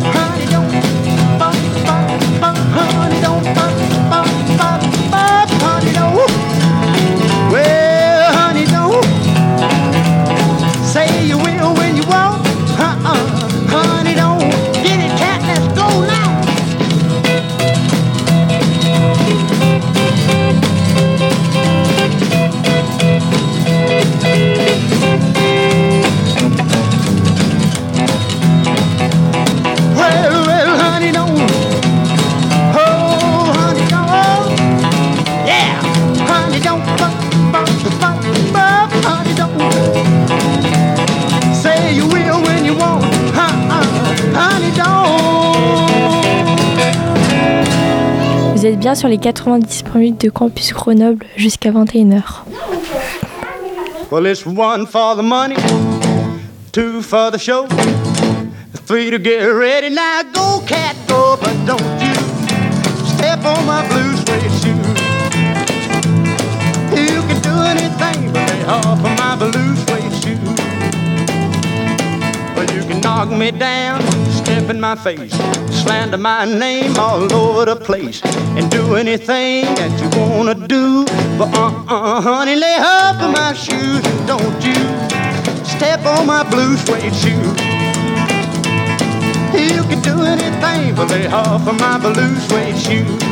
sur 48.83 49.09
les 49.09 49.17
90.8 49.17 50.21
de 50.21 50.29
Campus 50.29 50.73
Grenoble 50.73 51.25
jusqu'à 51.37 51.71
21h. 51.71 52.43
Well, 54.11 54.27
it's 54.27 54.45
one 54.45 54.87
for 54.87 55.17
the 55.17 55.23
money, 55.23 55.55
two 56.73 57.01
for 57.01 57.31
the 57.31 57.39
show, 57.39 57.67
three 58.87 59.11
to 59.11 59.19
get 59.19 59.47
ready. 59.47 59.89
Now 59.89 60.23
go, 60.35 60.61
cat, 60.67 60.97
but 61.07 61.55
don't 61.65 61.81
you 62.03 62.13
knock 73.01 73.31
me 73.31 73.51
down, 73.51 74.01
in 74.73 74.81
my 74.81 74.97
face, 74.97 75.33
slander 75.83 76.17
my 76.17 76.47
name 76.47 76.97
all 76.97 77.31
over 77.33 77.67
the 77.67 77.77
place, 77.77 78.23
and 78.57 78.71
do 78.71 78.95
anything 78.95 79.67
that 79.75 79.93
you 80.01 80.09
wanna 80.19 80.55
do. 80.55 81.05
But 81.39 81.49
uh-uh, 81.55 82.21
honey, 82.23 82.57
lay 82.57 82.79
off 82.79 83.21
of 83.21 83.33
my 83.33 83.53
shoes, 83.53 84.03
and 84.11 84.21
don't 84.27 84.61
you 84.65 84.81
step 85.75 86.01
on 86.07 86.27
my 86.27 86.43
blue 86.51 86.77
suede 86.79 87.15
shoe. 87.23 87.45
You 89.69 89.83
can 89.91 90.01
do 90.01 90.17
anything 90.23 90.95
but 90.95 91.11
lay 91.11 91.27
off 91.27 91.69
of 91.69 91.79
my 91.79 91.99
blue 91.99 92.35
suede 92.47 92.79
shoe. 92.85 93.32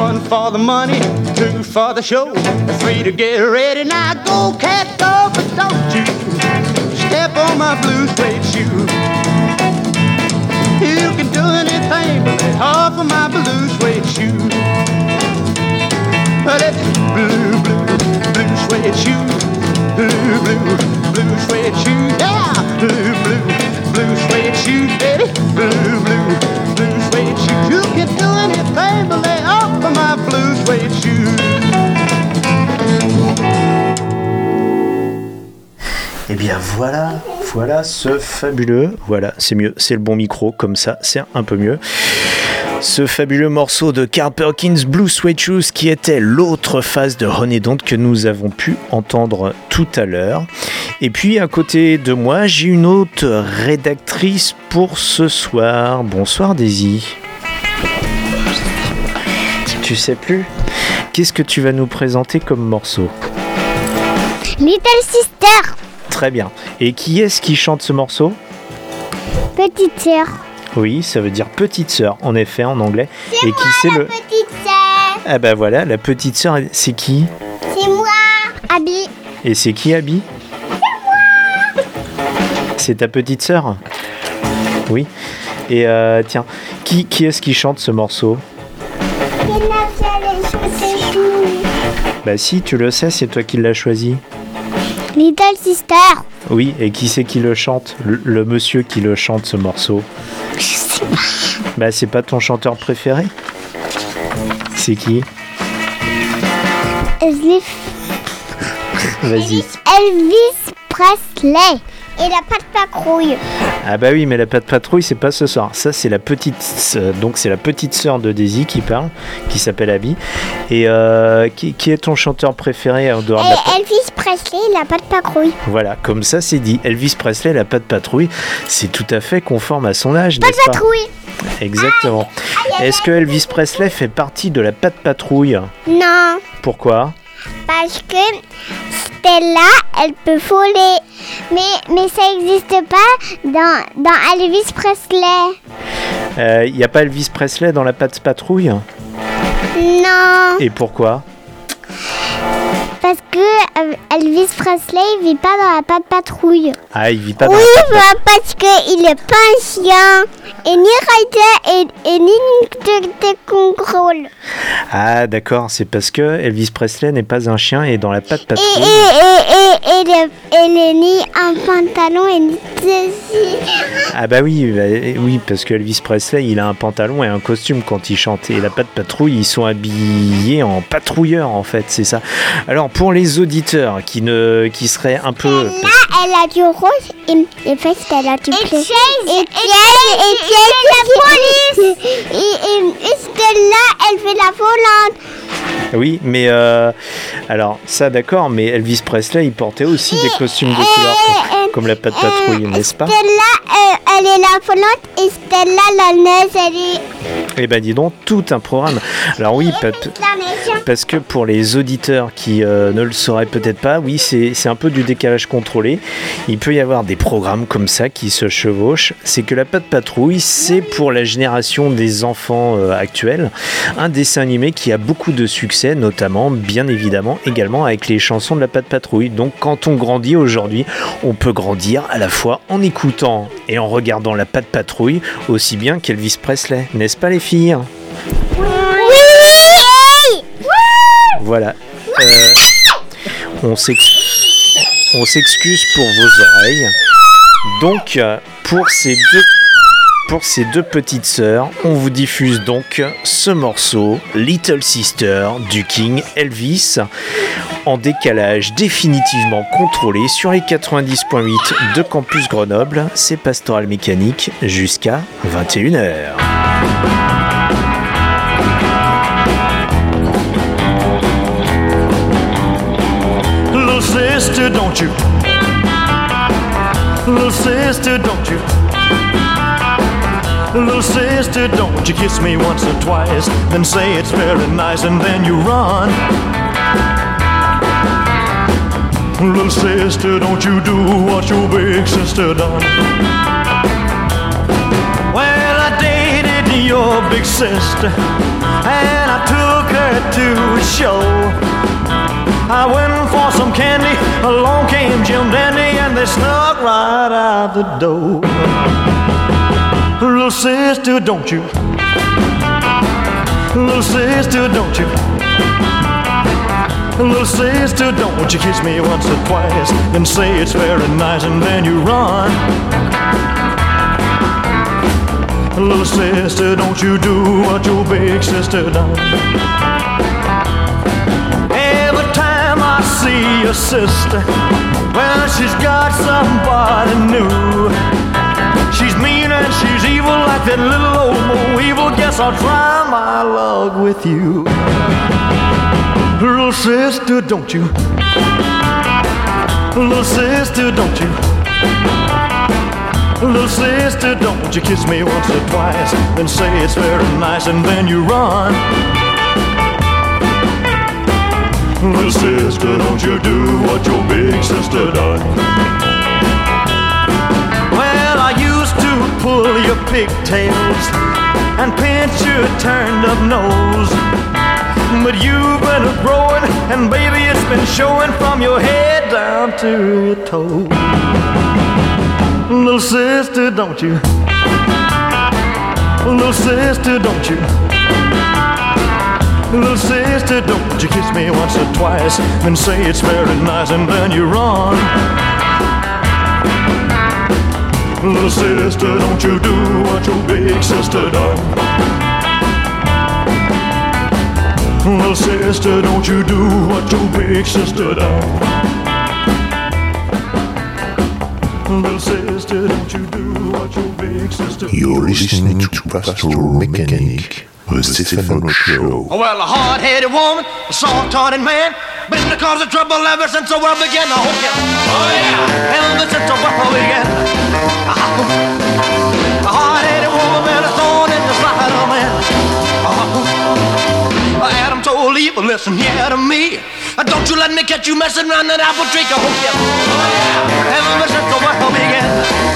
One 0.00 0.20
for 0.20 0.50
the 0.50 0.58
money, 0.58 0.98
two 1.36 1.62
for 1.62 1.92
the 1.92 2.00
show, 2.00 2.32
three 2.80 3.02
to 3.02 3.12
get 3.12 3.40
ready. 3.40 3.84
Now 3.84 4.14
go, 4.24 4.56
cat, 4.58 4.86
go, 4.98 5.28
but 5.34 5.46
don't 5.60 5.90
you 5.94 6.04
step 6.96 7.36
on 7.36 7.58
my 7.58 7.74
blue 7.82 8.08
suede 8.16 8.44
shoe. 8.50 8.80
You 10.80 11.08
can 11.18 11.28
do 11.38 11.44
anything 11.62 12.24
but 12.24 12.40
lay 12.40 12.56
off 12.58 12.98
of 12.98 13.06
my 13.06 13.28
blue 13.28 13.64
suede 13.76 14.06
shoe. 14.14 14.40
Well, 16.46 16.60
it's 16.68 16.80
blue, 17.12 17.60
blue, 17.64 17.84
blue 18.32 18.52
suede 18.64 18.96
shoe. 19.02 19.26
Blue, 19.96 20.40
blue, 20.44 20.76
blue 21.12 21.32
suede 21.44 21.76
shoe. 21.82 22.06
Yeah, 22.24 22.56
blue, 22.80 23.12
blue, 23.24 23.44
blue 23.92 24.12
suede 24.24 24.56
shoe, 24.64 24.86
baby. 24.98 25.26
Blue, 25.54 26.00
blue, 26.00 26.49
voilà, 36.58 37.12
voilà 37.52 37.82
ce 37.84 38.18
fabuleux, 38.18 38.96
voilà, 39.06 39.34
c'est 39.38 39.54
mieux, 39.54 39.74
c'est 39.76 39.94
le 39.94 40.00
bon 40.00 40.16
micro, 40.16 40.52
comme 40.52 40.76
ça, 40.76 40.98
c'est 41.02 41.22
un 41.34 41.42
peu 41.42 41.56
mieux. 41.56 41.78
Ce 42.80 43.06
fabuleux 43.06 43.50
morceau 43.50 43.92
de 43.92 44.06
Carl 44.06 44.32
Perkins 44.32 44.86
Blue 44.86 45.08
Suede 45.08 45.38
Shoes 45.38 45.70
qui 45.74 45.90
était 45.90 46.18
l'autre 46.18 46.80
face 46.80 47.18
de 47.18 47.26
René 47.26 47.60
Donte 47.60 47.82
que 47.82 47.94
nous 47.94 48.24
avons 48.24 48.48
pu 48.48 48.76
entendre 48.90 49.54
tout 49.68 49.88
à 49.96 50.06
l'heure. 50.06 50.46
Et 51.02 51.10
puis 51.10 51.38
à 51.38 51.46
côté 51.46 51.98
de 51.98 52.14
moi, 52.14 52.46
j'ai 52.46 52.68
une 52.68 52.86
autre 52.86 53.44
rédactrice 53.66 54.54
pour 54.70 54.96
ce 54.96 55.28
soir. 55.28 56.04
Bonsoir 56.04 56.54
Daisy. 56.54 57.06
Tu 59.82 59.94
sais 59.94 60.14
plus? 60.14 60.46
Qu'est-ce 61.12 61.34
que 61.34 61.42
tu 61.42 61.60
vas 61.60 61.72
nous 61.72 61.86
présenter 61.86 62.40
comme 62.40 62.66
morceau? 62.66 63.10
Little 64.58 65.02
Sister, 65.02 65.74
Très 66.10 66.30
bien. 66.30 66.50
Et 66.80 66.92
qui 66.92 67.20
est-ce 67.20 67.40
qui 67.40 67.56
chante 67.56 67.82
ce 67.82 67.92
morceau 67.92 68.32
petite 69.56 69.98
sœur. 70.00 70.26
Oui, 70.76 71.02
ça 71.02 71.20
veut 71.20 71.30
dire 71.30 71.46
petite 71.46 71.90
sœur, 71.90 72.16
en 72.22 72.34
effet, 72.34 72.64
en 72.64 72.78
anglais. 72.80 73.08
C'est 73.32 73.46
Et 73.46 73.50
moi 73.50 73.56
qui 73.60 73.68
c'est 73.82 73.88
la 73.88 73.94
le. 73.98 74.04
petite 74.06 74.48
sœur. 74.64 75.18
Ah 75.26 75.38
bah 75.38 75.54
voilà, 75.54 75.84
la 75.84 75.98
petite 75.98 76.36
sœur, 76.36 76.58
c'est 76.72 76.92
qui 76.92 77.26
C'est 77.76 77.88
moi, 77.90 78.06
Abby. 78.74 79.08
Et 79.44 79.54
c'est 79.54 79.72
qui 79.72 79.92
Abby 79.94 80.22
C'est 82.76 82.96
ta 82.96 83.08
petite 83.08 83.42
sœur 83.42 83.76
Oui. 84.88 85.06
Et 85.68 85.86
euh, 85.86 86.22
tiens, 86.26 86.44
qui, 86.84 87.04
qui 87.04 87.26
est-ce 87.26 87.42
qui 87.42 87.52
chante 87.52 87.78
ce 87.78 87.90
morceau 87.90 88.38
C'est 89.46 89.46
c'est. 90.78 91.20
Bah 92.24 92.36
si, 92.36 92.62
tu 92.62 92.76
le 92.76 92.90
sais, 92.90 93.10
c'est 93.10 93.26
toi 93.26 93.42
qui 93.42 93.56
l'as 93.56 93.72
choisi. 93.72 94.16
Little 95.16 95.56
Sister. 95.60 95.94
Oui, 96.50 96.74
et 96.80 96.90
qui 96.90 97.08
c'est 97.08 97.24
qui 97.24 97.40
le 97.40 97.54
chante 97.54 97.96
le, 98.04 98.20
le 98.24 98.44
monsieur 98.44 98.82
qui 98.82 99.00
le 99.00 99.14
chante 99.14 99.46
ce 99.46 99.56
morceau 99.56 100.02
Je 100.56 100.62
sais 100.62 101.00
pas. 101.04 101.16
Bah 101.76 101.92
c'est 101.92 102.06
pas 102.06 102.22
ton 102.22 102.40
chanteur 102.40 102.76
préféré 102.76 103.24
C'est 104.76 104.96
qui 104.96 105.22
Elvis, 107.20 107.62
Vas-y. 109.22 109.62
Elvis 109.98 110.72
Presley. 110.88 111.80
Et 112.18 112.28
la 112.28 112.40
patte 112.48 112.64
patrouille. 112.72 113.36
Ah 113.86 113.96
bah 113.96 114.08
oui, 114.12 114.26
mais 114.26 114.36
la 114.36 114.46
patte 114.46 114.66
patrouille, 114.66 115.02
c'est 115.02 115.14
pas 115.14 115.30
ce 115.30 115.46
soir. 115.46 115.70
Ça, 115.72 115.92
c'est 115.92 116.08
la 116.10 116.18
petite, 116.18 116.98
donc 117.20 117.38
c'est 117.38 117.48
la 117.48 117.56
petite 117.56 117.94
sœur 117.94 118.18
de 118.18 118.32
Daisy 118.32 118.66
qui 118.66 118.82
parle, 118.82 119.08
qui 119.48 119.58
s'appelle 119.58 119.88
Abby. 119.90 120.16
Et 120.70 120.86
euh, 120.86 121.48
qui, 121.48 121.72
qui 121.72 121.90
est 121.90 121.98
ton 121.98 122.14
chanteur 122.14 122.54
préféré 122.54 123.10
en 123.12 123.22
dehors 123.22 123.42
de 123.42 123.48
la 123.48 123.76
Elvis 123.78 124.10
Presley, 124.14 124.58
la 124.78 124.84
patte 124.84 125.04
patrouille. 125.04 125.52
Voilà, 125.68 125.96
comme 126.02 126.22
ça 126.22 126.40
c'est 126.42 126.58
dit. 126.58 126.78
Elvis 126.84 127.14
Presley, 127.18 127.54
la 127.54 127.64
patte 127.64 127.84
patrouille, 127.84 128.28
c'est 128.66 128.92
tout 128.92 129.06
à 129.10 129.20
fait 129.20 129.40
conforme 129.40 129.86
à 129.86 129.94
son 129.94 130.14
âge, 130.14 130.38
n'est-ce 130.40 130.56
pas 130.66 130.72
patrouille. 130.72 131.08
Exactement. 131.62 132.28
Est-ce 132.80 133.00
que 133.00 133.10
Elvis 133.10 133.46
Presley 133.48 133.88
fait 133.88 134.08
partie 134.08 134.50
de 134.50 134.60
la 134.60 134.72
patte 134.72 134.96
patrouille? 135.02 135.58
Non, 135.88 136.38
Pourquoi? 136.60 137.14
Parce 137.66 138.02
que 138.06 138.16
Elle 139.24 140.12
peut 140.24 140.38
voler. 140.48 140.96
Mais, 141.52 141.60
mais 141.88 142.08
ça 142.08 142.22
n'existe 142.34 142.84
pas 142.88 142.96
dans, 143.44 143.84
dans 143.96 144.10
Elvis 144.34 144.72
Presley. 144.74 146.66
Il 146.66 146.74
n'y 146.76 146.84
a 146.84 146.88
pas 146.88 147.02
Elvis 147.02 147.28
Presley 147.32 147.72
dans 147.72 147.84
la 147.84 147.92
patte 147.92 148.20
patrouille? 148.20 148.72
Non, 149.76 150.56
Et 150.58 150.70
pourquoi? 150.70 151.22
Parce 153.02 153.18
que 153.30 153.38
euh, 153.38 153.69
Elvis 154.14 154.48
Presley 154.56 155.00
il 155.20 155.24
vit 155.28 155.34
pas 155.36 155.48
dans 155.58 155.76
la 155.76 155.82
patte 155.82 156.04
patrouille. 156.08 156.72
Ah, 156.92 157.10
il 157.10 157.18
vit 157.20 157.34
pas 157.34 157.46
dans 157.46 157.52
Oui, 157.54 157.58
la 157.76 157.82
patte 157.82 158.14
bah, 158.14 158.20
parce 158.24 158.54
qu'il 158.54 159.04
est 159.06 159.14
pas 159.14 159.34
un 159.34 159.62
chien. 159.62 160.24
Et 160.66 160.76
ni 160.76 160.88
Ryder 161.08 161.88
et, 162.04 162.10
et 162.14 162.18
ni 162.18 162.30
de, 162.84 163.06
de 163.06 163.36
contrôle. 163.46 164.28
Ah 164.92 165.26
d'accord, 165.26 165.70
c'est 165.70 165.84
parce 165.84 166.10
que 166.10 166.22
Elvis 166.22 166.70
Presley 166.72 167.12
n'est 167.12 167.22
pas 167.22 167.48
un 167.48 167.56
chien 167.56 167.82
et 167.84 167.98
dans 167.98 168.10
la 168.12 168.20
patte 168.20 168.40
Et, 168.40 168.44
et, 168.44 168.46
patrouille. 168.46 168.82
et, 168.82 169.88
et, 169.88 170.00
et, 170.00 170.04
le- 170.04 170.30
et 170.52 170.66
il 170.66 170.78
est 170.78 170.94
ni 170.94 171.20
un 171.34 171.54
pantalon 171.64 172.26
et 172.28 172.36
une 172.36 172.56
ceci. 172.80 173.56
Ah 174.14 174.26
bah 174.26 174.40
oui, 174.42 174.70
bah, 174.72 174.82
oui, 175.18 175.40
parce 175.46 175.64
que 175.64 175.74
Elvis 175.74 176.00
Presley, 176.02 176.46
il 176.46 176.58
a 176.58 176.66
un 176.66 176.74
pantalon 176.74 177.22
et 177.24 177.28
un 177.28 177.38
costume 177.40 177.82
quand 177.82 178.10
il 178.10 178.16
chante. 178.16 178.50
Et 178.50 178.60
la 178.60 178.70
patte 178.70 178.88
patrouille, 178.88 179.38
ils 179.38 179.44
sont 179.44 179.64
habillés 179.64 180.62
en 180.62 180.82
patrouilleur 180.82 181.48
en 181.50 181.62
fait, 181.62 181.84
c'est 181.88 182.04
ça. 182.04 182.20
Alors 182.68 182.90
pour 182.90 183.12
les 183.12 183.38
auditeurs 183.38 183.69
qui 184.04 184.22
ne, 184.22 184.68
qui 184.72 184.88
seraient 184.88 185.20
un 185.22 185.32
peu, 185.32 185.64
Là, 185.64 185.88
elle 186.24 186.32
a 186.32 186.46
du 186.52 186.62
rose 186.64 186.90
et, 187.28 187.70
et 187.70 187.76
fait 187.76 187.96
elle 188.10 188.28
a 188.28 188.36
du 188.36 188.50
bleu. 188.50 188.58
Et 188.62 188.68
Chase, 188.68 188.86
et 189.26 189.44
Chase, 189.52 190.18
et 190.18 190.36
Chase, 190.48 190.80
la 190.90 191.02
police. 191.20 191.96
Et, 192.32 192.36
et, 192.36 193.06
et 193.06 193.16
Stella, 193.16 193.86
elle 194.10 194.18
fait 194.18 194.36
la 194.36 194.50
volante. 194.56 195.94
oui, 195.94 196.18
mais 196.22 196.48
euh, 196.48 196.90
alors 197.48 197.78
ça 197.86 198.10
d'accord, 198.10 198.50
mais 198.50 198.66
Elvis 198.66 199.02
Presley, 199.04 199.46
il 199.46 199.52
portait 199.52 199.84
aussi 199.84 200.16
des 200.20 200.30
costumes 200.36 200.70
de 200.70 200.74
couleur 200.74 201.16
comme, 201.72 201.86
la 201.86 201.96
patte 201.96 202.14
patrouille, 202.14 202.66
n'est-ce 202.66 202.94
pas 202.94 203.06
Stella, 203.06 203.20
elle, 203.68 204.18
elle 204.18 204.26
est 204.26 204.38
la 204.38 204.58
volante 204.66 205.00
et 205.18 205.30
Stella, 205.30 205.82
la 205.96 206.16
neige, 206.16 206.50
elle 206.54 206.76
est 206.76 207.62
Eh 207.62 207.66
ben 207.66 207.80
dis 207.80 207.94
donc, 207.94 208.12
tout 208.24 208.44
un 208.50 208.60
programme. 208.60 209.00
Alors 209.38 209.54
oui, 209.54 209.70
pa-. 209.80 209.90
Parce 210.86 211.04
que 211.04 211.16
pour 211.16 211.46
les 211.46 211.76
auditeurs 211.76 212.32
qui 212.34 212.64
euh, 212.64 212.92
ne 212.92 213.02
le 213.02 213.12
sauraient 213.12 213.46
peut-être 213.46 213.78
pas, 213.78 214.00
oui, 214.00 214.18
c'est 214.18 214.54
c'est 214.54 214.68
un 214.68 214.74
peu 214.74 214.90
du 214.90 215.02
décalage 215.02 215.46
contrôlé. 215.46 215.98
Il 216.48 216.58
peut 216.58 216.74
y 216.74 216.80
avoir 216.80 217.04
des 217.04 217.16
programmes 217.16 217.66
comme 217.66 217.88
ça 217.88 218.08
qui 218.08 218.30
se 218.30 218.48
chevauchent. 218.48 219.12
C'est 219.24 219.42
que 219.42 219.54
la 219.54 219.64
Patte 219.64 219.84
Patrouille, 219.84 220.40
c'est 220.40 220.80
pour 220.82 221.12
la 221.12 221.24
génération 221.24 221.90
des 221.90 222.24
enfants 222.24 222.76
euh, 222.78 222.92
actuels, 222.92 223.50
un 223.98 224.08
dessin 224.08 224.42
animé 224.42 224.72
qui 224.72 224.92
a 224.92 224.98
beaucoup 224.98 225.32
de 225.32 225.46
succès, 225.46 225.94
notamment, 225.94 226.50
bien 226.50 226.86
évidemment, 226.88 227.38
également 227.46 227.84
avec 227.84 228.08
les 228.08 228.18
chansons 228.18 228.56
de 228.56 228.60
la 228.60 228.68
Patte 228.68 228.86
Patrouille. 228.86 229.30
Donc 229.30 229.52
quand 229.58 229.86
on 229.86 229.94
grandit 229.94 230.36
aujourd'hui, 230.36 230.84
on 231.22 231.34
peut 231.34 231.52
grandir 231.60 232.04
à 232.10 232.18
la 232.18 232.28
fois 232.28 232.60
en 232.68 232.82
écoutant 232.82 233.48
et 233.68 233.78
en 233.78 233.88
regardant 233.88 234.34
la 234.34 234.46
Patte 234.46 234.66
Patrouille, 234.66 235.20
aussi 235.48 235.76
bien 235.76 236.00
qu'Elvis 236.00 236.36
Presley. 236.40 236.88
N'est-ce 236.94 237.16
pas 237.16 237.28
les 237.28 237.40
filles? 237.40 237.76
Oui 238.58 238.64
Voilà. 241.42 241.74
Euh, 242.20 242.54
on 243.62 243.76
s'excuse 243.76 245.84
pour 245.94 246.04
vos 246.04 246.42
oreilles. 246.42 246.88
Donc, 247.82 248.16
euh, 248.16 248.38
pour 248.64 248.88
ces 248.88 249.14
deux. 249.14 249.42
Pour 250.30 250.44
ces 250.44 250.64
deux 250.66 250.84
petites 250.84 251.24
sœurs, 251.24 251.70
on 251.84 251.94
vous 251.94 252.08
diffuse 252.08 252.60
donc 252.60 253.02
ce 253.24 253.50
morceau, 253.50 254.20
Little 254.36 254.80
Sister, 254.80 255.48
du 255.72 255.82
King 255.82 256.22
Elvis, 256.36 256.98
en 257.84 257.98
décalage 257.98 258.72
définitivement 258.76 259.64
contrôlé 259.76 260.28
sur 260.28 260.52
les 260.52 260.60
90.8 260.60 261.96
de 261.96 262.02
Campus 262.02 262.48
Grenoble. 262.48 263.08
C'est 263.14 263.38
Pastoral 263.38 263.88
Mécanique 263.88 264.52
jusqu'à 264.62 265.20
21h. 265.52 266.36
Little 273.72 274.00
sister, 274.00 274.70
don't 274.70 274.96
you? 275.00 275.10
Little 277.26 277.50
sister? 277.50 278.79
Little 280.72 281.02
sister, 281.02 281.66
don't 281.66 282.08
you 282.08 282.14
kiss 282.14 282.40
me 282.40 282.56
once 282.56 282.84
or 282.84 283.00
twice, 283.00 283.48
then 283.70 283.84
say 283.84 284.14
it's 284.14 284.30
very 284.30 284.68
nice, 284.68 285.02
and 285.02 285.20
then 285.20 285.44
you 285.44 285.56
run. 285.56 286.08
Little 289.42 289.68
sister, 289.68 290.38
don't 290.38 290.64
you 290.64 290.80
do 290.80 290.96
what 291.26 291.50
your 291.50 291.68
big 291.68 292.06
sister 292.06 292.54
done? 292.54 292.82
Well, 295.34 295.76
I 295.86 295.90
dated 296.00 296.72
your 296.86 297.20
big 297.30 297.44
sister, 297.44 298.06
and 298.06 299.26
I 299.36 299.40
took 299.50 299.90
her 299.90 300.14
to 300.38 300.46
a 300.78 300.84
show. 300.84 301.20
I 302.70 302.86
went 302.86 303.28
for 303.28 303.50
some 303.58 303.72
candy, 303.72 304.14
along 304.46 304.86
came 304.88 305.24
Jim 305.24 305.50
Dandy, 305.50 305.98
and 305.98 306.16
they 306.16 306.26
snuck 306.26 306.80
right 306.80 307.32
out 307.32 307.74
the 307.74 307.82
door. 307.98 308.40
Little 310.50 310.62
sister, 310.62 311.20
don't 311.20 311.48
you? 311.52 311.60
Little 313.80 314.02
sister, 314.02 314.66
don't 314.66 314.98
you? 314.98 315.06
Little 317.24 317.46
sister, 317.46 318.10
don't 318.10 318.52
you 318.52 318.58
kiss 318.58 318.82
me 318.82 319.00
once 319.00 319.26
or 319.26 319.46
twice, 319.46 319.92
then 320.10 320.26
say 320.26 320.60
it's 320.60 320.72
very 320.72 321.06
nice, 321.10 321.44
and 321.44 321.62
then 321.62 321.84
you 321.84 322.00
run. 322.00 322.50
Little 325.80 326.04
sister, 326.04 326.74
don't 326.74 327.00
you 327.00 327.16
do 327.18 327.60
what 327.60 327.86
your 327.86 328.04
big 328.06 328.42
sister 328.42 328.90
done? 328.90 329.16
Every 331.70 332.28
time 332.34 332.80
I 332.82 333.00
see 333.22 333.62
your 333.62 333.74
sister, 333.74 334.42
well, 335.14 335.46
she's 335.46 335.74
got 335.74 336.10
somebody 336.26 337.14
new. 337.38 338.29
She's 338.96 339.16
mean 339.16 339.50
and 339.50 339.72
she's 339.80 340.04
evil 340.04 340.38
like 340.50 340.64
that 340.66 340.78
little 340.78 341.16
old 341.24 341.40
Mo 341.48 341.80
evil. 341.80 342.10
Guess 342.16 342.40
I'll 342.40 342.56
try 342.58 343.08
my 343.10 343.42
luck 343.42 344.02
with 344.02 344.24
you. 344.26 344.64
Little 346.40 346.72
sister, 346.72 347.40
don't 347.40 347.72
you? 347.72 347.82
Little 349.96 350.24
sister, 350.24 350.90
don't 350.90 351.20
you? 351.20 351.28
Little 353.46 353.68
sister, 353.68 354.34
don't 354.34 354.76
you 354.76 354.82
kiss 354.82 355.06
me 355.08 355.22
once 355.22 355.48
or 355.48 355.60
twice, 355.68 356.12
then 356.36 356.46
say 356.46 356.70
it's 356.84 356.94
very 356.94 357.24
nice, 357.38 357.66
and 357.68 357.82
then 357.84 358.06
you 358.06 358.22
run. 358.22 358.72
Little 362.12 362.30
sister, 362.30 362.98
don't 362.98 363.22
you 363.22 363.38
do 363.38 363.78
what 363.82 364.06
your 364.06 364.22
big 364.28 364.62
sister 364.62 365.10
done? 365.10 366.09
Pull 369.40 369.64
your 369.84 369.96
pigtails 370.12 371.04
and 371.80 371.90
pinch 371.96 372.36
your 372.44 372.66
turned 372.78 373.24
up 373.24 373.40
nose. 373.48 374.10
But 375.24 375.36
you've 375.42 375.80
been 375.80 376.06
growing, 376.22 376.64
and 376.92 377.10
baby, 377.10 377.44
it's 377.50 377.64
been 377.72 377.84
showing 377.86 378.32
from 378.32 378.60
your 378.62 378.78
head 378.78 379.30
down 379.30 379.76
to 379.78 379.90
your 380.26 380.46
toes. 380.46 380.88
Little 382.70 383.00
sister, 383.00 383.70
don't 383.70 384.00
you? 384.02 384.20
Little 386.30 386.52
sister, 386.52 387.18
don't 387.18 387.50
you? 387.50 387.58
Little 389.72 389.96
sister, 389.96 390.60
don't 390.60 391.02
you 391.02 391.08
kiss 391.08 391.32
me 391.34 391.50
once 391.50 391.76
or 391.76 391.92
twice, 391.94 392.36
then 392.62 392.76
say 392.76 393.04
it's 393.06 393.20
very 393.20 393.56
nice, 393.62 393.90
and 393.90 394.08
then 394.08 394.30
you 394.32 394.44
run. 394.44 395.59
Little 398.22 398.50
sister, 398.50 399.18
don't 399.18 399.42
you 399.42 399.58
do 399.60 400.02
what 400.02 400.26
your 400.26 400.46
big 400.46 400.82
sister 400.82 401.30
done? 401.30 401.56
Little 405.06 405.34
sister, 405.34 406.02
don't 406.02 406.28
you 406.28 406.44
do 406.44 406.68
what 406.88 407.10
your 407.10 407.26
big 407.32 407.64
sister 407.64 408.14
done? 408.14 408.60
Little 411.88 412.20
sister, 412.20 412.88
don't 412.88 413.10
you 413.14 413.26
do 413.28 413.54
what 413.72 413.96
your 413.96 414.12
big 414.12 414.52
sister 414.52 414.88
You're 414.92 415.22
listening 415.22 415.78
to 415.78 416.02
Pastoral 416.02 416.74
Mechanic, 416.74 417.68
the 417.88 418.02
Stefano 418.02 418.68
Show. 418.68 419.28
Oh, 419.30 419.38
well, 419.38 419.62
a 419.62 419.64
hard-headed 419.64 420.30
woman, 420.30 420.66
a 420.90 420.92
soft-hearted 420.92 421.62
man, 421.62 421.94
been 422.30 422.46
the 422.50 422.56
cause 422.56 422.82
of 422.82 422.90
trouble 422.90 423.16
ever 423.16 423.48
since 423.48 423.70
the 423.70 423.78
world 423.78 423.96
began. 423.96 424.28
I 424.28 424.36
hope 424.36 424.60
you, 424.60 424.72
oh 425.08 425.28
yeah, 425.32 425.96
ever 425.96 426.28
since 426.28 426.44
the 426.44 426.56
world 426.60 426.92
began. 426.92 427.59
A 428.10 429.70
hard-headed 429.70 430.26
a 430.26 430.90
thorn 430.98 431.30
in 431.30 431.42
the 431.46 431.54
side 431.62 431.92
of 431.94 432.08
man. 432.10 432.32
Oh, 434.62 434.68
Adam 434.82 435.00
told 435.00 435.38
Eve, 435.38 435.56
listen 435.56 435.96
here 435.96 436.28
to 436.28 436.36
me. 436.36 436.80
Don't 437.24 437.48
you 437.48 437.56
let 437.56 437.70
me 437.70 437.84
catch 437.84 438.08
you 438.08 438.18
messing 438.18 438.50
around 438.50 438.66
that 438.66 438.80
apple 438.80 439.06
tree. 439.14 439.22
Oh 439.30 439.38
yeah, 439.62 439.74
ever 440.98 441.28
since 441.28 441.46
the 441.54 441.58
world 441.62 441.92
began. 441.94 442.69